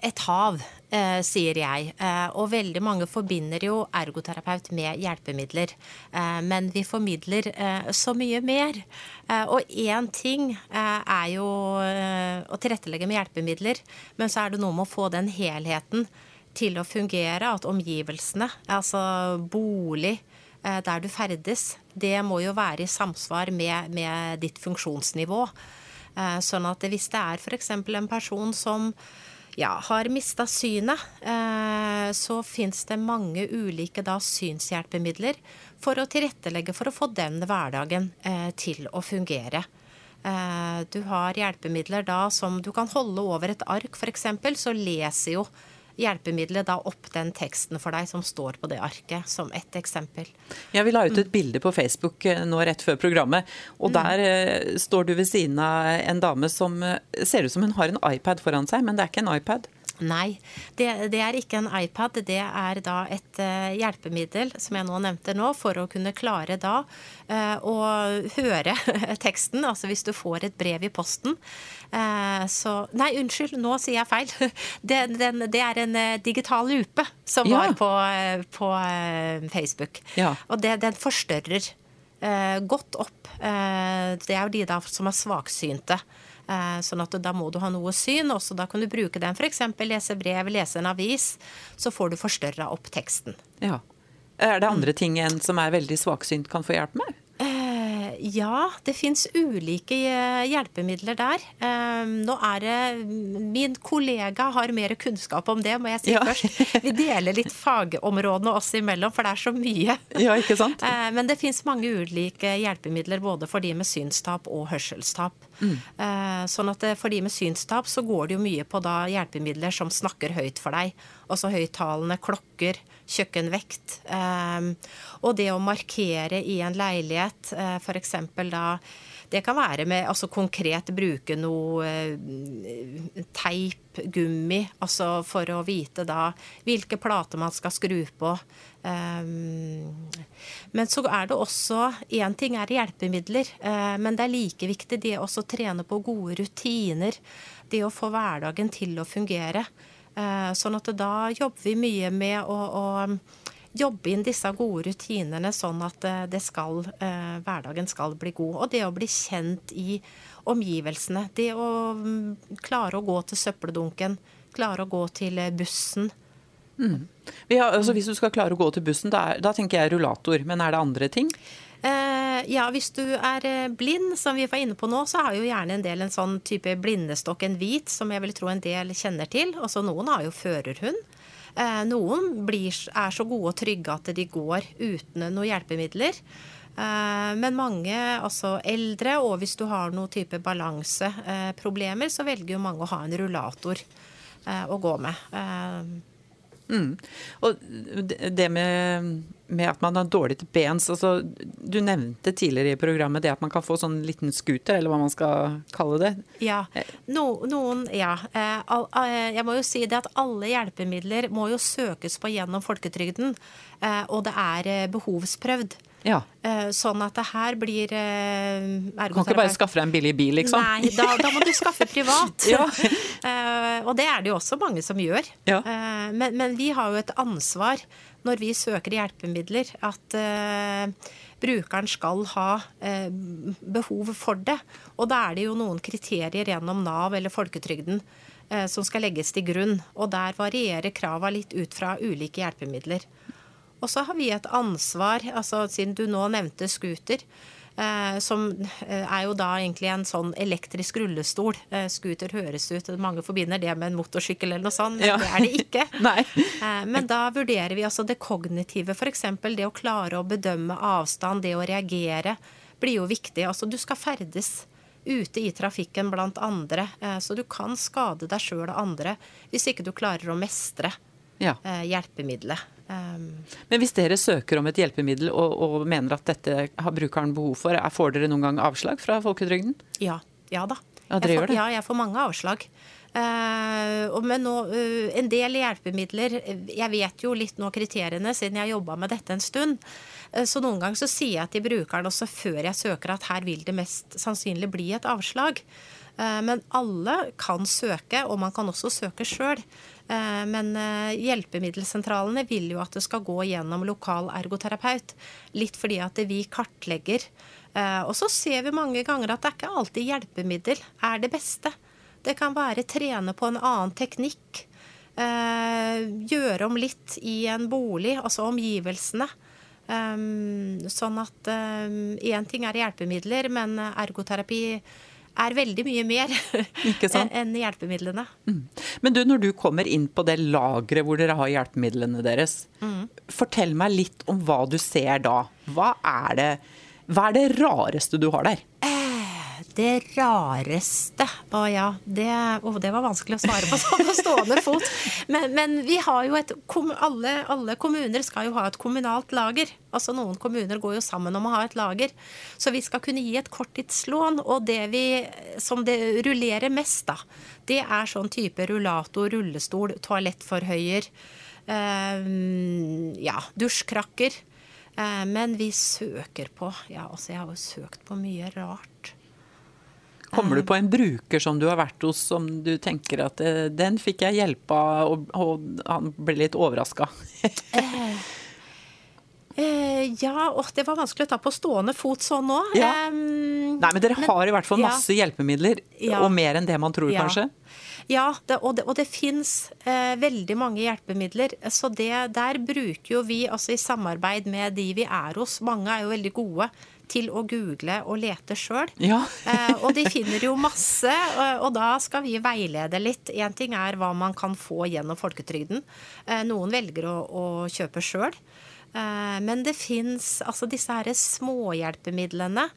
[0.04, 0.60] et hav,
[0.92, 1.94] eh, sier jeg.
[1.98, 5.74] Eh, og veldig mange forbinder jo ergoterapeut med hjelpemidler.
[6.14, 8.82] Eh, men vi formidler eh, så mye mer.
[9.30, 13.80] Eh, og én ting er jo å tilrettelegge med hjelpemidler,
[14.18, 16.08] men så er det noe med å få den helheten
[16.54, 17.54] til å fungere.
[17.56, 20.20] At omgivelsene, altså bolig,
[20.64, 25.42] der du ferdes, det må jo være i samsvar med, med ditt funksjonsnivå.
[26.14, 27.72] Eh, sånn at hvis det er f.eks.
[27.74, 28.92] en person som
[29.56, 35.38] ja, har mista synet, eh, så fins det mange ulike da, synshjelpemidler
[35.82, 39.66] for å tilrettelegge for å få den hverdagen eh, til å fungere.
[40.24, 44.24] Du har hjelpemidler da som du kan holde over et ark, f.eks.
[44.56, 45.42] Så leser jo
[46.00, 50.28] hjelpemiddelet da opp den teksten for deg som står på det arket, som ett eksempel.
[50.72, 53.98] Ja, Vi la ut et bilde på Facebook eh, nå rett før programmet, og mm.
[54.00, 57.76] der uh, står du ved siden av en dame som uh, ser ut som hun
[57.78, 59.70] har en iPad foran seg, men det er ikke en iPad.
[60.04, 60.38] Nei,
[60.78, 62.20] det, det, er ikke en iPad.
[62.28, 66.58] Det er da et uh, hjelpemiddel, som jeg nå nevnte nå, for å kunne klare
[66.62, 67.76] da uh, å
[68.36, 68.76] høre
[69.26, 69.64] teksten.
[69.68, 71.38] Altså hvis du får et brev i posten,
[71.94, 74.34] uh, så Nei, unnskyld, nå sier jeg feil.
[74.94, 77.62] Det, den, det er en digital lupe som ja.
[77.62, 77.88] var på,
[78.54, 78.70] på
[79.54, 80.02] Facebook.
[80.20, 80.34] Ja.
[80.52, 81.72] Og det, den forstørrer
[82.68, 83.30] godt opp.
[83.40, 85.98] det er jo de da som er svaksynte.
[86.54, 88.32] Eh, sånn at da må du ha noe syn.
[88.34, 89.64] Også da kan du bruke den f.eks.
[89.84, 91.34] lese brev, lese en avis.
[91.76, 93.38] Så får du forstørra opp teksten.
[93.64, 93.82] Ja.
[94.38, 97.20] Er det andre ting en som er veldig svaksynt kan få hjelp med?
[98.24, 101.42] Ja, det fins ulike eh, hjelpemidler der.
[102.08, 102.78] Nå er det
[103.42, 106.22] Min kollega har mer kunnskap om det, må jeg si ja.
[106.24, 106.62] først.
[106.86, 109.98] Vi deler litt fagområdene oss imellom, for det er så mye.
[110.24, 110.86] Ja, ikke sant?
[110.88, 115.36] Eh, men det fins mange ulike hjelpemidler både for de med synstap og hørselstap.
[115.60, 115.76] Mm.
[116.06, 119.76] Eh, sånn at for de med synstap så går det jo mye på da hjelpemidler
[119.76, 120.96] som snakker høyt for deg.
[121.34, 124.00] Også høyttalende klokker kjøkkenvekt.
[124.14, 124.74] Ehm,
[125.24, 128.16] og det å markere i en leilighet, uh, f.eks.
[128.52, 128.66] da
[129.34, 136.06] det kan være med altså konkret bruke noe eh, teip, gummi, altså for å vite
[136.08, 136.32] da
[136.66, 138.34] hvilke plater man skal skru på.
[138.84, 139.94] Um,
[140.76, 141.86] men så er det også
[142.18, 146.42] Én ting er hjelpemidler, uh, men det er like viktig det å trene på gode
[146.42, 147.18] rutiner.
[147.70, 149.66] Det å få hverdagen til å fungere.
[150.14, 152.84] Eh, sånn at da jobber vi mye med å, å
[153.74, 158.56] jobbe inn disse gode rutinene, sånn at eh, skal, eh, hverdagen skal bli god.
[158.62, 160.00] Og det å bli kjent i
[160.50, 161.28] omgivelsene.
[161.36, 164.18] Det å mm, klare å gå til søppeldunken,
[164.54, 166.12] klare å gå til bussen.
[166.78, 167.06] Mm.
[167.54, 169.94] Har, altså, hvis du skal klare å gå til bussen, da, er, da tenker jeg
[169.96, 170.44] rullator.
[170.48, 171.32] Men er det andre ting?
[171.84, 175.36] Eh, ja, hvis du er eh, blind, som vi var inne på nå, så har
[175.36, 178.64] jo gjerne en del en sånn type blindestokk, en hvit, som jeg vil tro en
[178.64, 179.52] del kjenner til.
[179.60, 181.20] Også noen har jo førerhund.
[181.56, 186.20] Eh, noen blir, er så gode og trygge at de går uten noen hjelpemidler.
[186.74, 192.82] Men mange, altså eldre, og hvis du har noen type balanseproblemer, så velger jo mange
[192.82, 193.78] å ha en rullator
[194.50, 196.02] å gå med.
[196.74, 196.98] Mm.
[197.46, 197.64] Og
[198.34, 199.10] det med,
[199.48, 203.44] med, at man har dårlig til bens altså, Du nevnte tidligere i programmet det at
[203.44, 206.14] man kan få sånn liten scooter, eller hva man skal kalle det.
[206.44, 206.64] Ja.
[207.06, 208.16] No, noen Ja.
[208.34, 212.66] Eh, eh, jeg må jo si det at alle hjelpemidler må jo søkes på gjennom
[212.66, 213.36] folketrygden,
[213.82, 215.78] eh, og det er behovsprøvd.
[216.04, 216.22] Ja.
[216.44, 220.14] Eh, sånn at det her blir ergoterapeut eh, Kan ikke bare skaffe deg en billig
[220.20, 220.64] bil, liksom?
[220.64, 222.48] Nei, da, da må du skaffe privat.
[222.54, 222.66] ja.
[222.68, 225.28] Eh, og det er det jo også mange som gjør.
[225.50, 225.62] Ja.
[226.12, 227.82] Men, men, vi har jo et ansvar
[228.24, 230.16] når vi søker hjelpemidler, at
[231.44, 234.58] brukeren skal ha eh, behov for det.
[234.98, 238.00] Og da er det jo noen kriterier gjennom Nav eller folketrygden
[238.50, 239.78] eh, som skal legges til grunn.
[239.98, 243.06] Og der varierer krava litt ut fra ulike hjelpemidler.
[243.84, 247.26] Og så har vi et ansvar, altså siden du nå nevnte scooter.
[247.74, 248.52] Eh, som
[248.86, 251.58] eh, er jo da egentlig en sånn elektrisk rullestol.
[251.74, 255.16] Eh, scooter høres ut Mange forbinder det med en motorsykkel eller noe sånt, men ja.
[255.18, 255.88] det er det ikke.
[256.68, 259.26] eh, men da vurderer vi altså det kognitive, f.eks.
[259.42, 262.38] det å klare å bedømme avstand, det å reagere,
[262.80, 263.48] blir jo viktig.
[263.50, 264.54] Altså du skal ferdes
[265.06, 269.18] ute i trafikken blant andre, eh, så du kan skade deg sjøl og andre
[269.52, 270.94] hvis ikke du klarer å mestre
[271.42, 271.58] ja.
[271.64, 272.60] Eh, hjelpemiddelet.
[272.92, 273.30] Um,
[273.70, 277.56] Men hvis dere søker om et hjelpemiddel og, og, mener at dette har brukeren behov
[277.62, 279.78] for, får dere noen gang avslag fra folketrygden?
[280.04, 280.20] Ja.
[280.52, 280.78] Ja da.
[281.08, 281.56] Ja, gjør det?
[281.58, 282.68] Ja, jeg får mange avslag.
[283.14, 286.34] Uh, men nå, uh, en del hjelpemidler
[286.74, 289.84] Jeg vet jo litt nå kriteriene, siden jeg jobba med dette en stund.
[290.34, 293.46] Uh, så noen ganger så sier jeg til brukeren også før jeg søker at her
[293.46, 295.62] vil det mest sannsynlig bli et avslag.
[296.14, 299.58] Men alle kan søke, og man kan også søke sjøl.
[300.08, 305.16] Eh, men eh, hjelpemiddelsentralene vil jo at det skal gå gjennom lokal ergoterapeut.
[305.56, 307.26] Litt fordi at vi kartlegger.
[307.74, 311.32] Eh, og så ser vi mange ganger at det er ikke alltid hjelpemiddel er det
[311.34, 311.74] beste.
[312.24, 314.68] Det kan være trene på en annen teknikk.
[315.14, 319.28] Gjøre om litt i en bolig, altså omgivelsene.
[320.90, 324.80] Sånn at én ting er hjelpemidler, men ergoterapi
[325.40, 326.34] er veldig mye mer
[327.42, 328.26] enn hjelpemidlene.
[328.50, 328.62] Mm.
[329.02, 333.08] Men du, når du kommer inn på det lageret hvor dere har hjelpemidlene deres, mm.
[333.34, 335.44] fortell meg litt om hva du ser da.
[335.74, 336.50] Hva er det,
[337.10, 338.64] hva er det rareste du har der?
[338.86, 338.93] Eh,
[339.78, 342.30] det rareste Å ja, det,
[342.66, 344.86] oh, det, var vanskelig å svare på sånn på stående fot.
[345.32, 349.72] Men, men, vi har jo et alle, alle, kommuner skal jo ha et kommunalt lager.
[349.94, 352.14] Altså Noen kommuner går jo sammen om å ha et lager.
[352.58, 354.42] Så vi skal kunne gi et korttidslån.
[354.44, 355.06] Og det vi,
[355.62, 357.18] som det rullerer mest, da,
[357.70, 361.10] det er sånn type rullator, rullestol, toalettforhøyer.
[361.66, 362.32] Eh,
[363.24, 364.42] ja, dusjkrakker.
[364.96, 368.93] Eh, men vi søker på Ja, altså jeg har jo søkt på mye rart.
[370.34, 373.66] Kommer du på en bruker som du har vært hos som du tenker at eh,
[373.74, 377.08] den fikk jeg hjelp av, og, og han ble litt overraska?
[377.78, 378.24] eh,
[379.56, 382.60] eh, ja, og det var vanskelig å ta på stående fot sånn nå.
[382.80, 382.94] Ja.
[383.14, 385.24] Um, Nei, men dere men, har i hvert fall masse ja.
[385.24, 386.24] hjelpemidler, ja.
[386.26, 387.50] og mer enn det man tror, kanskje?
[388.12, 391.56] Ja, det, og det, og det fins eh, veldig mange hjelpemidler.
[391.72, 395.92] Så det, der bruker jo vi, altså i samarbeid med de vi er hos, mange
[395.94, 396.70] er jo veldig gode
[397.12, 398.92] til å google og lete sjøl.
[399.02, 399.22] Ja.
[399.52, 403.34] eh, og de finner jo masse, og, og, da skal vi veilede litt.
[403.34, 405.84] Én ting er hva man kan få gjennom folketrygden.
[406.26, 408.36] Eh, noen velger å, å kjøpe sjøl.
[408.94, 412.70] Eh, men det fins altså disse her småhjelpemidlene.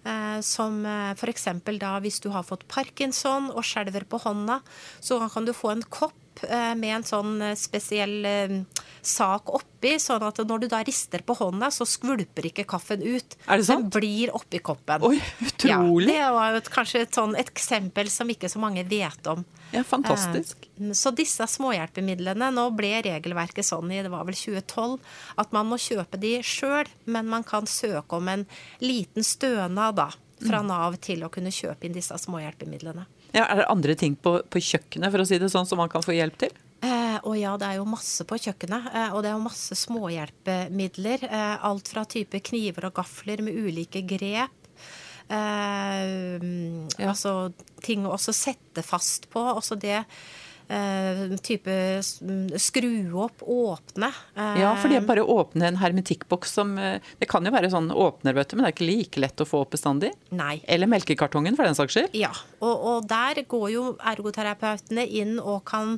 [0.00, 1.44] Eh, som eh, f.eks.
[1.76, 4.60] da hvis du har fått parkinson og skjelver på hånda,
[5.04, 6.16] så kan du få en kopp
[6.48, 8.54] Eh, med en sånn eh, spesiell eh,
[9.04, 13.36] sak oppi, sånn at når du da rister på hånda, så skvulper ikke kaffen ut.
[13.46, 13.88] Er det sant?
[13.88, 15.04] Den blir oppi koppen.
[15.06, 16.14] Oi, utrolig.
[16.14, 19.44] Ja, det var et, kanskje et sånn eksempel som ikke så mange vet om.
[19.70, 20.66] Ja, fantastisk.
[20.98, 24.96] Så disse småhjelpemidlene Nå ble regelverket sånn i det var vel 2012
[25.38, 28.42] at man må kjøpe de sjøl, men man kan søke om en
[28.82, 30.08] liten stønad da,
[30.42, 30.72] fra mm.
[30.72, 33.06] Nav til å kunne kjøpe inn disse småhjelpemidlene.
[33.34, 35.90] Ja, er det andre ting på, på, kjøkkenet for å si det sånn, som man
[35.92, 36.54] kan få hjelp til?
[36.80, 38.88] Eh, og ja, det er jo masse på kjøkkenet.
[38.90, 41.26] Eh, og det er jo masse småhjelpemidler.
[41.28, 44.56] Eh, alt fra type kniver og gafler med ulike grep.
[45.30, 46.42] Eh,
[46.98, 47.10] ja.
[47.12, 47.52] Altså
[47.84, 49.44] ting å også sette fast på.
[49.52, 50.00] Også det
[50.70, 51.72] Uh, type
[52.62, 54.10] skru opp, åpne.
[54.36, 57.72] Ja, for det er bare å åpne en hermetikkboks som uh, Det kan jo være
[57.72, 60.12] sånn åpner, vet du, men det er ikke like lett å få opp bestandig.
[60.30, 60.60] Nei.
[60.70, 62.14] Eller melkekartongen, for den saks skyld.
[62.18, 62.30] Ja,
[62.60, 65.96] og, og der går jo ergoterapeutene inn og kan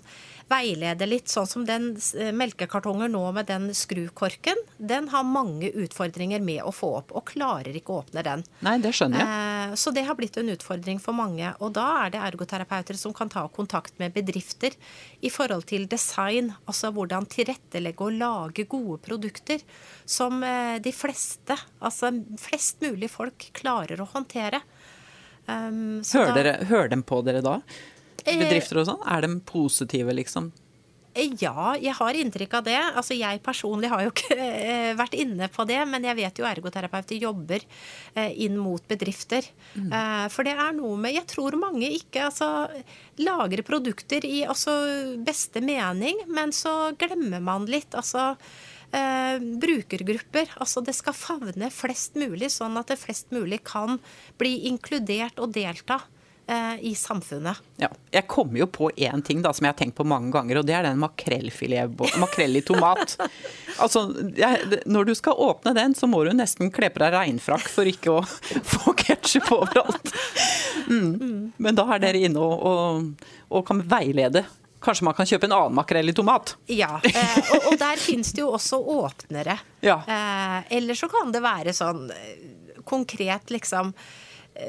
[0.52, 1.30] veilede litt.
[1.32, 4.58] Sånn som den eh, melkekartongen nå med den skrukorken.
[4.78, 8.44] Den har mange utfordringer med å få opp, og klarer ikke å åpne den.
[8.64, 9.28] Nei, det skjønner jeg.
[9.72, 11.54] Eh, så det har blitt en utfordring for mange.
[11.64, 14.76] Og da er det ergoterapeuter som kan ta kontakt med bedrifter
[15.20, 16.52] i forhold til design.
[16.66, 19.64] Altså hvordan tilrettelegge og lage gode produkter
[20.04, 24.62] som eh, de fleste, altså flest mulig folk, klarer å håndtere.
[25.46, 27.56] Um, hører, dere, hører dem på dere da?
[28.24, 29.00] Eh, bedrifter og sånn?
[29.08, 30.50] Er de positive, liksom?
[31.12, 32.78] Eh, ja, jeg har inntrykk av det.
[32.80, 36.48] Altså, jeg personlig har jo ikke eh, vært inne på det, men jeg vet jo
[36.48, 37.64] ergoterapeuter jobber
[38.14, 39.46] inn mot bedrifter.
[39.74, 39.92] Mm.
[40.32, 42.68] For det er noe med Jeg tror mange ikke altså,
[43.22, 44.74] lager produkter i altså,
[45.24, 47.96] beste mening, men så glemmer man litt.
[47.96, 48.32] Altså
[48.92, 50.52] eh, brukergrupper.
[50.60, 53.98] Altså det skal favne flest mulig, sånn at det flest mulig kan
[54.40, 56.21] bli inkludert og delta eh,
[56.82, 57.60] i samfunnet.
[57.80, 60.58] Ja, jeg kommer jo på én ting da, som jeg har tenkt på mange ganger,
[60.58, 60.98] og det er den.
[62.22, 63.14] Makrell i tomat.
[63.78, 64.02] altså,
[64.36, 67.88] jeg, når du skal åpne den, så må du nesten kle på deg regnfrakk for
[67.88, 68.24] ikke å
[68.74, 70.12] få ketsjup overalt.
[70.90, 71.52] Mm.
[71.62, 74.44] Men da er dere inne og, og, og kan veilede
[74.82, 76.56] Kanskje man kan kjøpe en annen makrell i tomat?
[76.66, 79.54] Ja, eh, og, og, der finnes det jo også åpnere.
[79.84, 80.00] Ja.
[80.02, 84.02] Eh, eller så kan det være sånn eh, konkret, liksom eh,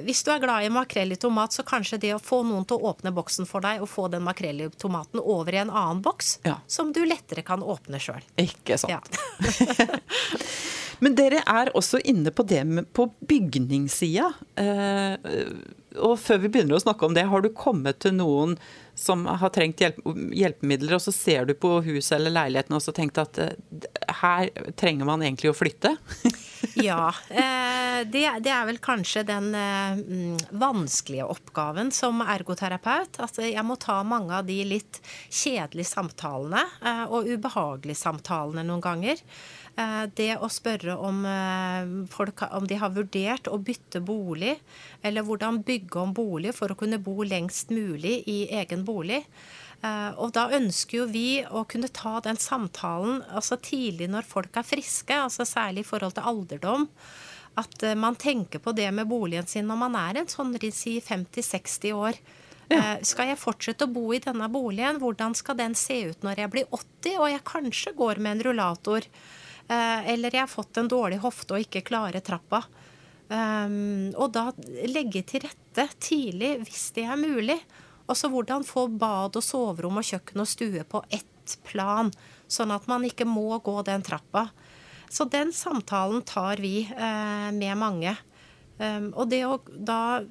[0.03, 2.79] hvis du er glad i makrell i tomat, så kanskje det å få noen til
[2.79, 6.01] å åpne boksen for deg, og få den makrell i tomaten over i en annen
[6.03, 6.59] boks, ja.
[6.67, 8.23] som du lettere kan åpne sjøl.
[8.39, 8.95] Ikke sant.
[8.95, 9.03] Ja.
[11.03, 14.29] Men dere er også inne på det med, på bygningssida.
[14.61, 15.31] Eh,
[15.99, 18.55] og før vi begynner å snakke om det, har du kommet til noen
[18.95, 19.99] som har trengt hjelp,
[20.37, 23.89] hjelpemidler, og så ser du på huset eller leiligheten og så tenkt at eh,
[24.21, 25.95] her trenger man egentlig å flytte?
[26.73, 27.13] ja.
[27.29, 29.99] Eh, det, er vel kanskje den eh,
[30.57, 33.19] vanskelige oppgaven som ergoterapeut.
[33.23, 38.83] At jeg må ta mange av de litt kjedelige samtalene eh, og ubehagelige samtalene noen
[38.83, 39.21] ganger.
[39.73, 41.23] Det å spørre om
[42.13, 44.51] folk om de har vurdert å bytte bolig,
[45.01, 49.23] eller hvordan bygge om bolig for å kunne bo lengst mulig i egen bolig.
[49.83, 54.55] Eh, og da ønsker jo vi å kunne ta den samtalen altså tidlig når folk
[54.59, 56.87] er friske, altså særlig i forhold til alderdom.
[57.59, 61.93] At man tenker på det med boligen sin når man er en sånn si 50-60
[61.93, 62.17] år.
[62.71, 62.95] Ja.
[63.05, 64.97] Skal jeg fortsette å bo i denne boligen?
[64.97, 68.43] Hvordan skal den se ut når jeg blir 80 og jeg kanskje går med en
[68.47, 69.05] rullator?
[69.67, 72.63] Eh, eller jeg har fått en dårlig hofte og ikke klarer trappa.
[73.33, 74.43] Og da
[74.85, 77.55] legge til rette tidlig, hvis det er mulig.
[78.11, 82.11] Også hvordan få bad og soverom og kjøkken og stue på ett plan,
[82.51, 84.47] sånn at man ikke må gå den trappa.
[85.13, 88.15] Så den samtalen tar vi eh, med mange.
[88.79, 90.23] Um, og det å da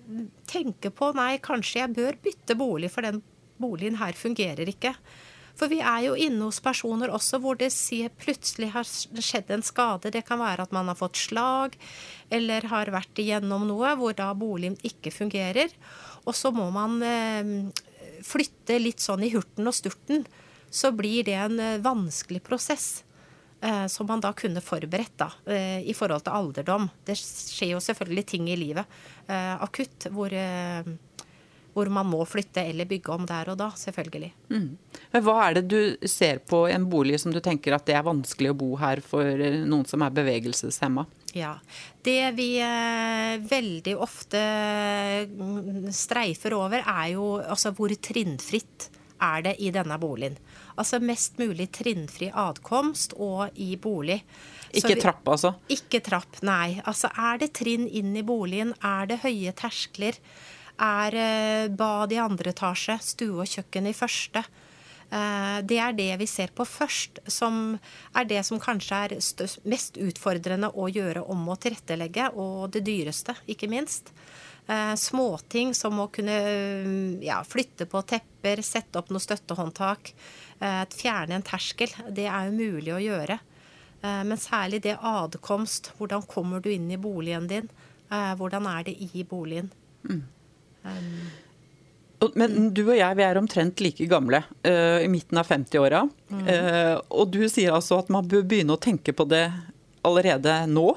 [0.51, 3.21] tenke på nei, kanskje jeg bør bytte bolig, for den
[3.63, 4.97] boligen her fungerer ikke.
[5.59, 7.71] For vi er jo inne hos personer også hvor det
[8.19, 10.11] plutselig har skjedd en skade.
[10.11, 11.77] Det kan være at man har fått slag
[12.33, 15.69] eller har vært igjennom noe hvor da boligen ikke fungerer.
[16.25, 17.53] Og så må man eh,
[18.25, 20.27] flytte litt sånn i hurten og sturten.
[20.73, 23.05] Så blir det en eh, vanskelig prosess.
[23.63, 25.29] Eh, som man da kunne forberedt da,
[25.87, 26.89] i forhold til alderdom.
[27.07, 28.99] Det skjer jo selvfølgelig ting i livet
[29.63, 30.35] akutt hvor
[31.73, 34.33] hvor man må flytte eller bygge om der og da, selvfølgelig.
[34.53, 34.67] Mm.
[35.25, 38.53] Hva er det du ser på en bolig som du tenker at det er vanskelig
[38.53, 39.25] å bo her for
[39.65, 41.07] noen som er bevegelseshemma?
[41.33, 41.57] Ja.
[42.05, 44.41] Det vi eh, veldig ofte
[45.29, 48.91] mm, streifer over, er jo altså hvor trinnfritt
[49.23, 50.37] er det i denne boligen.
[50.77, 54.19] Altså mest mulig trinnfri adkomst og i bolig.
[54.73, 55.55] Ikke vi, trapp, altså?
[55.73, 56.81] Ikke trapp, nei.
[56.89, 60.19] Altså er det trinn inn i boligen, er det høye terskler,
[60.83, 64.45] er eh, bad i andre etasje, stue og kjøkken i første.
[65.13, 67.77] Eh, det er det vi ser på først, som
[68.17, 69.15] er det som kanskje er
[69.69, 74.09] mest utfordrende å gjøre om å tilrettelegge, og det dyreste, ikke minst.
[74.71, 76.39] Eh, småting som å kunne
[77.21, 80.15] ja, flytte på tepper, sette opp noe støttehåndtak,
[80.95, 81.91] fjerne en terskel.
[82.15, 83.35] Det er jo mulig å gjøre.
[83.99, 85.89] Men særlig det adkomst.
[85.99, 87.67] Hvordan kommer du inn i boligen din?
[88.07, 89.73] Hvordan er det i boligen?
[90.07, 90.21] Mm.
[90.87, 91.27] Um,
[92.39, 96.05] men du og jeg vi er omtrent like gamle, uh, i midten av 50-åra.
[96.31, 96.43] Mm.
[96.47, 99.47] Uh, og du sier altså at man bør begynne å tenke på det
[100.07, 100.93] allerede nå?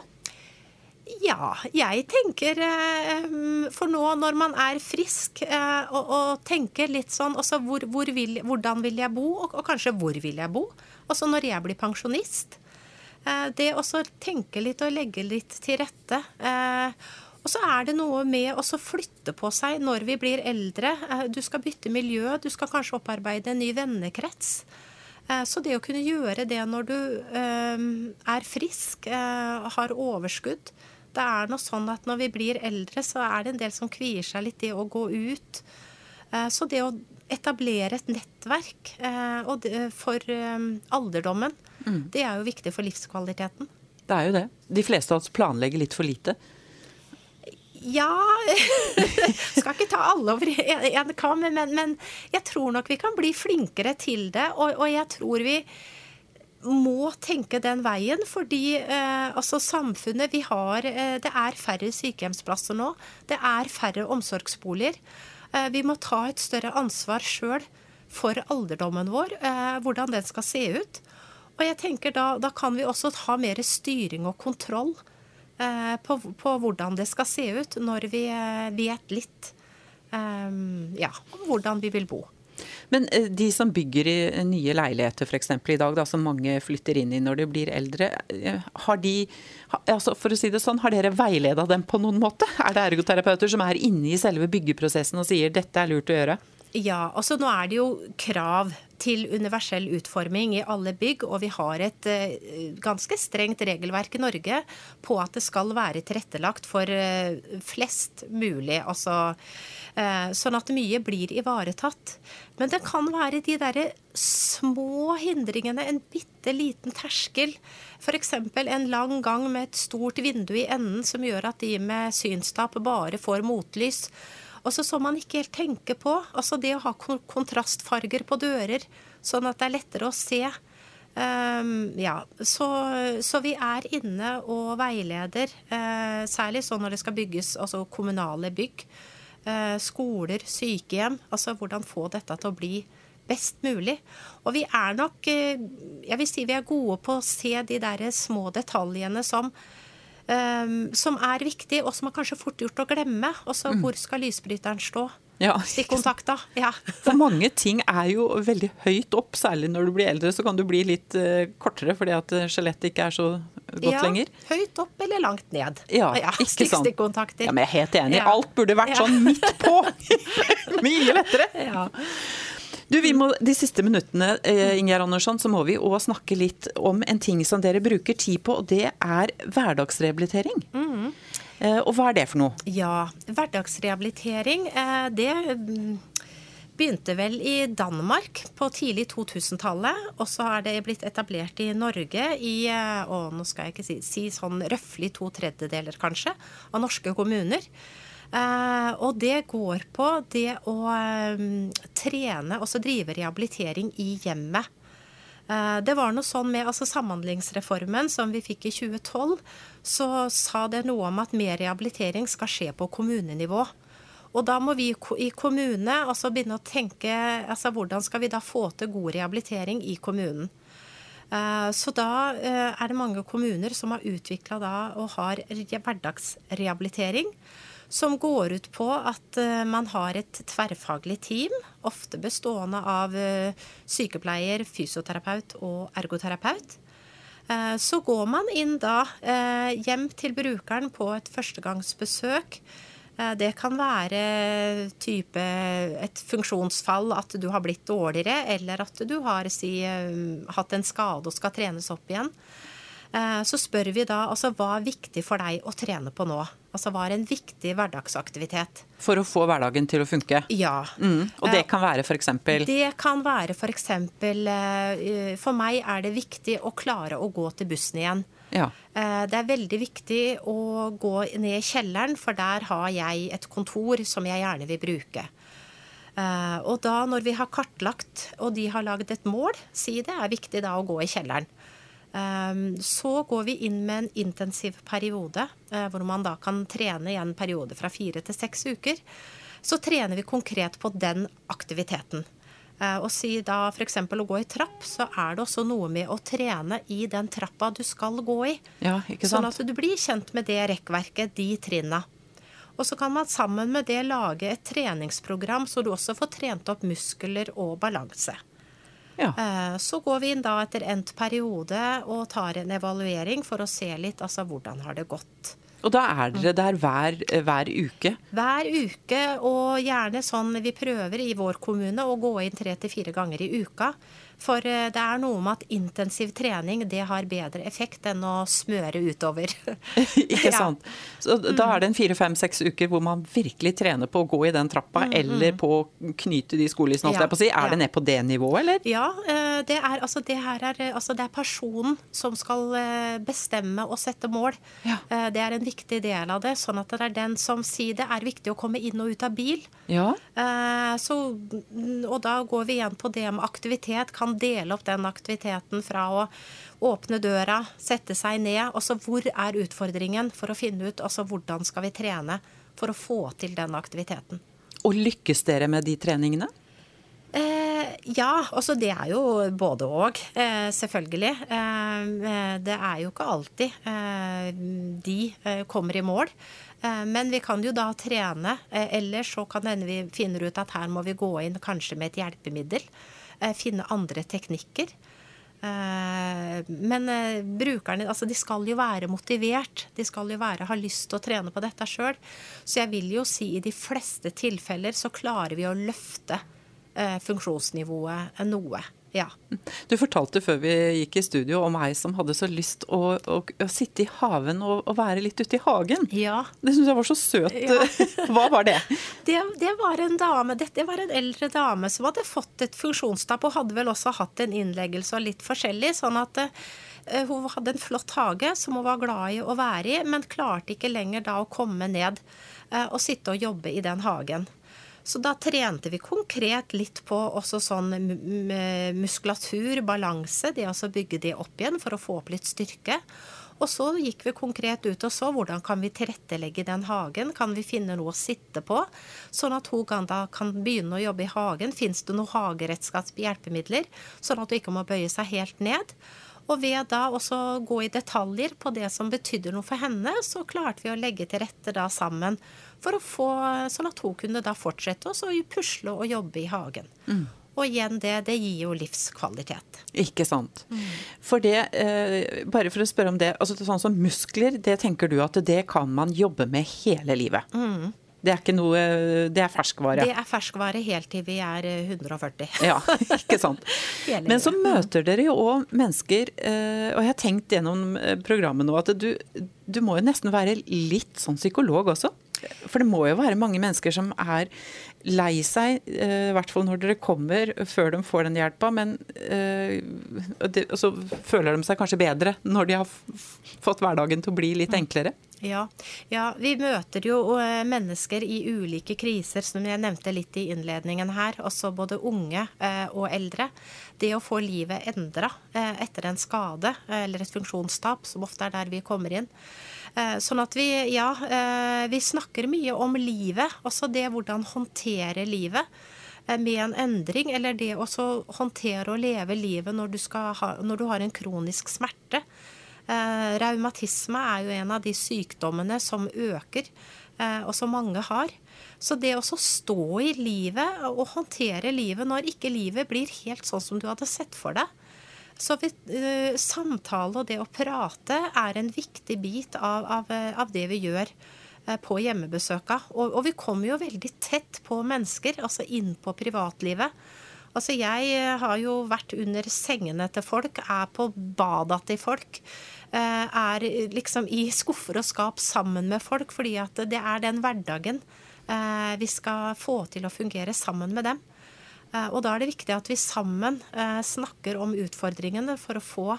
[1.22, 3.26] Ja, jeg tenker uh,
[3.74, 8.40] For nå når man er frisk og, og, tenker litt sånn altså hvor, hvor vil,
[8.42, 10.68] Hvordan vil jeg bo, og, og, kanskje hvor vil jeg bo?
[11.06, 12.58] Også når jeg blir pensjonist.
[13.58, 13.82] Det å
[14.22, 16.20] tenke litt og legge litt til rette.
[17.46, 20.96] Og så er det noe med å flytte på seg når vi blir eldre.
[21.14, 24.66] Eh, du skal bytte miljø, du skal kanskje opparbeide en ny vennekrets.
[25.30, 27.86] Eh, så det å kunne gjøre det når du eh,
[28.34, 30.74] er frisk, har overskudd
[31.16, 33.94] Det er noe sånn at når vi blir eldre, så er det en del som
[33.94, 35.62] kvier seg litt det å gå ut.
[36.52, 36.90] Så det å
[37.32, 38.90] etablere et nettverk
[39.96, 40.34] for
[40.98, 41.54] alderdommen,
[41.86, 42.02] mm.
[42.12, 43.70] det er jo viktig for livskvaliteten.
[44.04, 44.44] Det er jo det.
[44.68, 46.36] De fleste av oss planlegger litt for lite.
[47.86, 48.10] Ja
[49.60, 51.98] Skal ikke ta alle over en kam, men, men,
[52.34, 54.48] jeg tror nok vi kan bli flinkere til det.
[54.56, 55.60] Og, og jeg tror vi
[56.66, 62.78] må tenke den veien, fordi eh, altså samfunnet vi har eh, Det er færre sykehjemsplasser
[62.78, 62.94] nå.
[63.30, 64.98] Det er færre omsorgsboliger.
[65.54, 67.66] Eh, vi må ta et større ansvar sjøl
[68.10, 71.02] for alderdommen vår, eh, hvordan den skal se ut.
[71.56, 74.96] Og jeg tenker da, da kan vi også ha mer styring og kontroll
[75.58, 79.52] på, på, hvordan det skal se ut, når vi eh, vet litt
[80.12, 82.26] um, ja, om hvordan vi vil bo.
[82.90, 85.52] Men eh, de som bygger i nye leiligheter f.eks.
[85.52, 89.16] i dag, da, som mange flytter inn i når de blir eldre, eh, har de
[89.84, 92.48] altså for å si det sånn, har dere veileda dem på noen måte?
[92.64, 96.20] Er det ergoterapeuter som er inne i selve byggeprosessen og sier dette er lurt å
[96.20, 96.38] gjøre?
[96.76, 97.88] Ja, altså nå er det jo
[98.20, 104.18] krav til universell utforming i alle bygg, og vi har et uh, ganske strengt regelverk
[104.18, 104.60] i Norge
[105.06, 108.82] på at det skal være tilrettelagt for uh, flest mulig.
[108.82, 112.18] Altså uh, sånn at mye blir ivaretatt.
[112.60, 117.56] Men det kan være de derre små hindringene, en bitte liten terskel.
[118.04, 118.34] F.eks.
[118.36, 122.76] en lang gang med et stort vindu i enden som gjør at de med synstap
[122.84, 124.10] bare får motlys.
[124.66, 126.16] Altså Som man ikke helt tenker på.
[126.34, 128.86] Altså Det å ha kontrastfarger på dører,
[129.26, 130.42] sånn at det er lettere å se.
[131.16, 132.66] Um, ja, så,
[133.24, 138.52] så, vi er inne og veileder, uh, særlig sånn når det skal bygges altså kommunale
[138.52, 138.84] bygg.
[139.46, 141.20] Uh, skoler, sykehjem.
[141.30, 142.82] Altså hvordan få dette til å bli
[143.30, 143.96] best mulig.
[144.44, 145.66] Og vi er nok uh,
[146.04, 149.54] Jeg vil si vi er gode på å se de der små detaljene som
[150.28, 153.32] um, som er viktig, og som er kanskje fort gjort å glemme.
[153.46, 153.84] Også mm.
[153.84, 155.08] hvor skal lysbryteren stå?
[155.38, 156.38] Ja, Stikkontakta.
[156.56, 156.72] Ja.
[157.04, 160.32] For mange ting er jo veldig høyt opp, særlig når du blir eldre.
[160.32, 163.28] Så kan du bli litt uh, kortere fordi at eh, skjelettet ikke er så
[163.74, 164.32] godt ja, lenger.
[164.48, 165.82] Høyt opp eller langt ned.
[165.92, 166.86] Ja, ja ikke sant.
[166.86, 167.50] Stikkontakter.
[167.50, 168.24] Ja, men jeg er helt enig.
[168.32, 169.82] Alt burde vært sånn midt på!
[170.86, 171.50] Mye lettere.
[171.68, 171.88] Ja.
[172.96, 176.70] Du, vi må, De siste minuttene Inger Ingjerd Andersson, så må vi også snakke litt
[176.80, 180.64] om en ting som dere bruker tid på, og det er hverdagsrehabilitering.
[180.72, 181.10] Mm.
[181.60, 182.68] Eh, og hva er det for noe?
[182.72, 185.28] Ja, hverdagsrehabilitering, eh, det
[185.60, 185.98] mm,
[186.80, 190.16] begynte vel i Danmark på tidlig 2000-tallet.
[190.16, 194.00] Og så er det blitt etablert i Norge i å, nå skal jeg ikke si,
[194.08, 196.32] si sånn røftlig to tredjedeler, kanskje,
[196.72, 197.68] av norske kommuner.
[198.36, 201.40] Eh, og det går på det å eh,
[201.96, 204.68] trene, også drive rehabilitering i hjemmet.
[205.48, 209.40] Eh, det var noe sånn med altså Samhandlingsreformen som vi fikk i 2012,
[209.86, 213.64] så sa det noe om at mer rehabilitering skal skje på kommunenivå.
[214.36, 214.90] Og da må vi
[215.24, 217.14] i kommune altså begynne å tenke
[217.48, 220.50] altså hvordan skal vi da få til god rehabilitering i kommunen.
[221.72, 224.60] Så da er det mange kommuner som har utvikla
[225.00, 227.32] og har hverdagsrehabilitering
[227.96, 231.54] som går ut på at eh, man har et tverrfaglig team,
[231.88, 236.76] ofte bestående av eh, sykepleier, fysioterapeut og ergoterapeut.
[237.48, 239.06] Eh, så går man inn da
[239.72, 242.60] hjem til brukeren på et førstegangsbesøk.
[243.40, 245.40] Det kan være type
[246.04, 251.32] et funksjonsfall, at du har blitt dårligere, eller at du har si, hatt en skade
[251.32, 252.28] og skal trenes opp igjen.
[253.48, 256.42] Så spør vi da altså hva er viktig for deg å trene på nå?
[256.76, 258.82] Altså hva er en viktig hverdagsaktivitet.
[259.00, 260.42] For å få hverdagen til å funke?
[260.52, 260.82] Ja.
[261.00, 261.30] Mm.
[261.40, 262.34] Og det kan være f.eks.?
[262.68, 263.88] Det kan være f.eks.
[264.20, 268.26] For, eh, for meg er det viktig å klare å gå til bussen igjen.
[268.52, 268.68] Ja.
[268.92, 270.58] Eh, det er veldig viktig å
[271.00, 275.26] gå ned i kjelleren, for der har jeg et kontor som jeg gjerne vil bruke.
[276.16, 280.16] Eh, og da når vi har kartlagt, og de har lagd et mål, si det
[280.16, 281.48] er viktig da å gå i kjelleren.
[282.16, 287.12] Ehm, så går vi inn med en intensiv periode, eh, hvor man da kan trene
[287.12, 289.02] i en periode fra fire til seks uker.
[289.62, 292.24] Så trener vi konkret på den aktiviteten.
[292.80, 293.98] Eh, og si da f.eks.
[293.98, 297.74] å gå i trapp, så er det også noe med å trene i den trappa
[297.76, 298.56] du skal gå i.
[298.80, 299.02] Ja?
[299.20, 302.06] Sånn at du blir kjent med det rekkverket, de trinna.
[302.76, 306.72] Og så kan man sammen med det lage et treningsprogram, så du også får trent
[306.72, 308.36] opp muskler og balanse.
[309.20, 309.32] Ja.
[309.38, 313.70] Eh, så går vi inn da etter endt periode og tar en evaluering for å
[313.70, 315.56] se litt altså hvordan har det gått.
[315.86, 318.16] Og da er dere der hver, hver, uke?
[318.34, 322.90] Hver uke, og gjerne sånn vi prøver i vår kommune å gå inn tre til
[322.90, 323.92] fire ganger i uka.
[324.42, 328.36] For eh, det er noe med at intensiv trening det har bedre effekt enn å
[328.50, 329.52] smøre utover.
[330.26, 330.84] Ikke sant.
[331.24, 334.54] Så da er det en fire-fem-seks uker hvor man virkelig trener på å gå i
[334.56, 335.60] den trappa, mm, eller mm.
[335.62, 335.82] på å
[336.26, 337.50] knyte de skolissene, ja, si.
[337.50, 337.72] Er ja.
[337.74, 338.84] det ned på det nivået, eller?
[338.88, 343.88] Ja, eh, det er, altså, det er, altså, det er personen som skal eh, bestemme
[343.88, 344.58] og sette mål.
[344.86, 345.00] Ja.
[345.32, 346.56] Det er en viktig del av det.
[346.60, 349.26] Sånn at det er den som sier det er viktig å komme inn og ut
[349.26, 349.64] av bil.
[349.92, 350.12] Ja.
[351.02, 354.12] Så, og da går vi igjen på det med aktivitet.
[354.16, 356.26] Kan kan dele opp den aktiviteten fra å
[356.86, 358.74] åpne døra, sette seg ned.
[358.74, 362.42] Altså hvor er utfordringen for å finne ut altså hvordan skal vi trene
[362.76, 364.42] for å få til den aktiviteten.
[364.86, 366.50] Og lykkes dere med de treningene?
[367.32, 369.22] Eh, Ja, altså det er jo
[369.58, 371.32] både og, eh, selvfølgelig.
[371.58, 374.52] Eh, det er jo ikke alltid eh,
[375.06, 376.30] de eh, kommer i mål.
[376.82, 378.58] Eh, men vi kan jo da trene.
[378.70, 381.58] Eh, Eller så kan det hende vi finner ut at her må vi gå inn
[381.60, 382.86] kanskje med et hjelpemiddel.
[383.58, 384.94] Finne andre teknikker.
[385.66, 387.10] Men
[387.58, 389.88] brukerne altså de skal jo være motivert.
[389.98, 392.20] De skal jo være, ha lyst til å trene på dette sjøl.
[392.62, 396.38] Så jeg vil jo si i de fleste tilfeller så klarer vi å løfte
[396.96, 398.80] Eh, funksjonsnivået noe.
[399.16, 399.30] Ja.
[399.88, 403.38] Du fortalte før vi gikk i studio om ei som hadde så lyst å, å,
[403.40, 406.04] å sitte i haven og, å være litt ute i hagen.
[406.12, 406.42] Ja.
[406.60, 407.56] Det syns jeg var så søt.
[407.56, 407.78] Ja.
[408.36, 408.76] Hva var det?
[409.24, 409.40] det?
[409.62, 409.72] det?
[409.80, 413.78] var en dame, Dette var en eldre dame som hadde fått et funksjonstap og hadde
[413.78, 415.94] vel også hatt en innleggelse og litt forskjellig.
[415.96, 419.96] sånn at uh, hun hadde en flott hage som hun var glad i å være
[419.96, 422.20] i, men klarte ikke lenger da å komme ned
[422.74, 424.50] uh, og sitte og jobbe i den hagen.
[425.06, 427.94] Så da trente vi konkret litt på også sånn
[428.98, 432.98] muskulatur, balanse, det å bygge det opp igjen for å få opp litt styrke.
[433.62, 437.32] Og så gikk vi konkret ut og så hvordan kan vi tilrettelegge den hagen.
[437.38, 438.82] Kan vi finne noe å sitte på,
[439.32, 441.72] sånn at hun kan, da kan begynne å jobbe i hagen.
[441.76, 443.88] Fins det noen hageredskapshjelpemidler,
[444.20, 445.96] sånn at hun ikke må bøye seg helt ned.
[446.46, 450.44] Og ved da også gå i detaljer på det som betydde noe for henne, så
[450.46, 452.38] klarte vi å legge til rette da sammen
[452.84, 453.30] for å få
[453.74, 456.92] sånn at hun kunne da fortsette å pusle og jobbe i hagen.
[457.10, 457.26] Mm.
[457.56, 459.84] Og igjen, det, det, gir jo livskvalitet.
[460.04, 460.66] Ikke sant.
[460.68, 460.88] Mm.
[461.24, 465.08] For det, eh, bare for å spørre om det, altså sånn som muskler, det tenker
[465.12, 467.56] du at det kan man jobbe med hele livet?
[467.56, 467.94] Mm.
[468.26, 468.80] Det er ikke noe
[469.34, 470.06] Det er ferskvare?
[470.08, 472.48] Det er ferskvare helt til vi er 140.
[472.48, 472.80] Eh, ja,
[473.20, 473.62] ikke sant.
[474.30, 478.68] Men så møter dere jo òg mennesker, eh, og jeg har tenkt gjennom eh, programmet
[478.68, 482.14] nå at du, du må jo nesten være litt sånn psykolog også?
[482.66, 484.52] For det må jo være mange mennesker som er
[485.06, 488.72] lei seg, i hvert fall når dere kommer, før de får den hjelpa.
[488.74, 490.90] Men og så
[491.30, 495.14] føler de seg kanskje bedre når de har fått hverdagen til å bli litt enklere.
[495.40, 495.68] Ja.
[496.10, 496.34] ja.
[496.40, 501.40] vi møter jo eh, mennesker i ulike kriser, som jeg nevnte litt i innledningen her.
[501.46, 503.50] Også både unge eh, og eldre.
[504.00, 508.56] Det å få livet endra eh, etter en skade eller et funksjonstap, som ofte er
[508.56, 509.30] der vi kommer inn.
[509.96, 511.08] Sånn at vi, ja,
[511.88, 513.54] vi snakker mye om livet.
[513.64, 515.70] Også det hvordan håndtere livet
[516.28, 517.86] med en endring, eller det å
[518.40, 522.26] håndtere og leve livet når du, ha, når du har en kronisk smerte.
[522.86, 526.68] Eh, raumatisme er jo en av de sykdommene som øker,
[527.18, 528.34] eh, og som mange har.
[528.78, 533.64] Så det å stå i livet og håndtere livet når ikke livet blir helt sånn
[533.64, 534.70] som du hadde sett for deg.
[535.38, 540.14] Så vi, uh, samtale og det å prate er en viktig bit av, av,
[540.46, 542.80] av det vi gjør uh, på hjemmebesøka.
[542.96, 546.96] Og, og, vi kommer jo veldig tett på mennesker, altså inn på privatlivet.
[547.56, 552.42] Altså jeg har jo vært under sengene til folk, er på bada til folk.
[552.96, 557.42] Eh, er liksom i skuffer og skap sammen med folk, fordi at det er den
[557.44, 558.00] hverdagen
[558.48, 561.20] eh, vi skal få til å fungere sammen med dem.
[561.96, 563.62] Eh, og da er det viktig at vi sammen
[564.06, 566.10] snakker om utfordringene for å få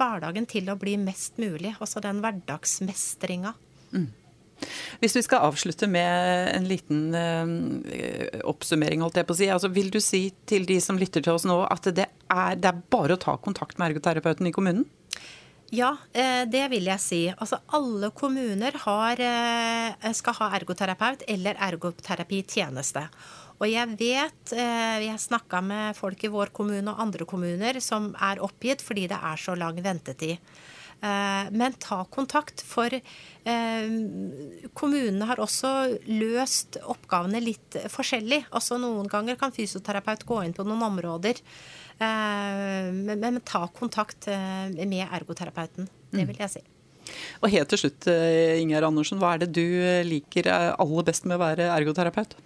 [0.00, 1.74] hverdagen til å bli mest mulig.
[1.78, 3.52] Altså den hverdagsmestringa.
[3.92, 4.08] Mm.
[5.00, 9.48] Hvis vi skal avslutte med en liten øh, oppsummering, holdt jeg på å si.
[9.52, 12.72] Altså, vil du si til de som lytter til oss nå, at det er, det
[12.72, 14.84] er bare å ta kontakt med ergoterapeuten i kommunen?
[15.72, 17.20] Ja, eh, det vil jeg si.
[17.30, 23.06] Altså alle kommuner har, eh, skal ha ergoterapeut eller ergoterapitjeneste.
[23.60, 28.10] Og jeg vet, vi jeg snakka med folk i vår kommune og andre kommuner som
[28.16, 30.40] er oppgitt fordi det er så lang ventetid.
[31.00, 32.92] Men ta kontakt, for
[34.80, 35.70] kommunene har også
[36.08, 38.42] løst oppgavene litt forskjellig.
[38.48, 41.40] Altså Noen ganger kan fysioterapeut gå inn på noen områder
[42.00, 45.88] Eh, men, ta kontakt eh, med ergoterapeuten.
[46.10, 46.62] Det vil jeg si.
[47.42, 49.66] Og helt til slutt, eh, Ingjerd Andersen, hva er det du
[50.08, 52.38] liker aller best med å være ergoterapeut?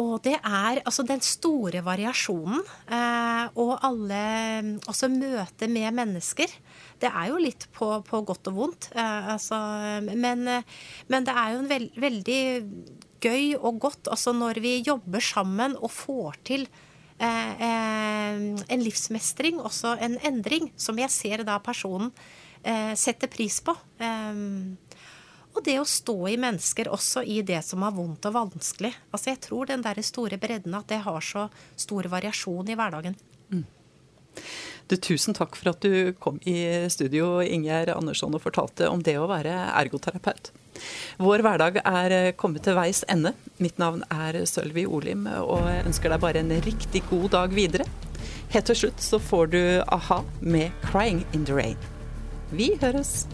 [0.00, 2.62] Og det er altså den store variasjonen.
[3.54, 6.50] og alle Også møtet med mennesker.
[7.00, 8.90] Det er jo litt på, på godt og vondt.
[8.94, 9.56] altså,
[10.02, 10.48] men,
[11.08, 12.42] men, det er jo en veld, veldig
[13.20, 16.68] gøy og godt altså når vi jobber sammen og får til
[17.18, 18.34] Eh, eh,
[18.68, 22.10] en livsmestring, også en endring, som jeg ser da personen
[22.60, 23.72] eh, setter pris på.
[25.56, 28.92] Og det å stå i mennesker også i det som er vondt og vanskelig.
[29.10, 31.48] Altså Jeg tror den der store bredden at det har så
[31.80, 33.16] stor variasjon i hverdagen.
[33.48, 33.64] Mm.
[34.86, 36.60] Du, tusen takk for at du kom i
[36.92, 40.52] studio, Ingjerd Andersson, og fortalte om det å være ergoterapeut.
[41.18, 43.32] Vår hverdag er kommet til veis ende.
[43.58, 47.88] Mitt navn er Sølvi Olim, og jeg ønsker deg bare en riktig god dag videre.
[48.52, 51.82] Helt til slutt så får du a-ha med 'Crying in the Rain'.
[52.52, 53.26] Vi høres!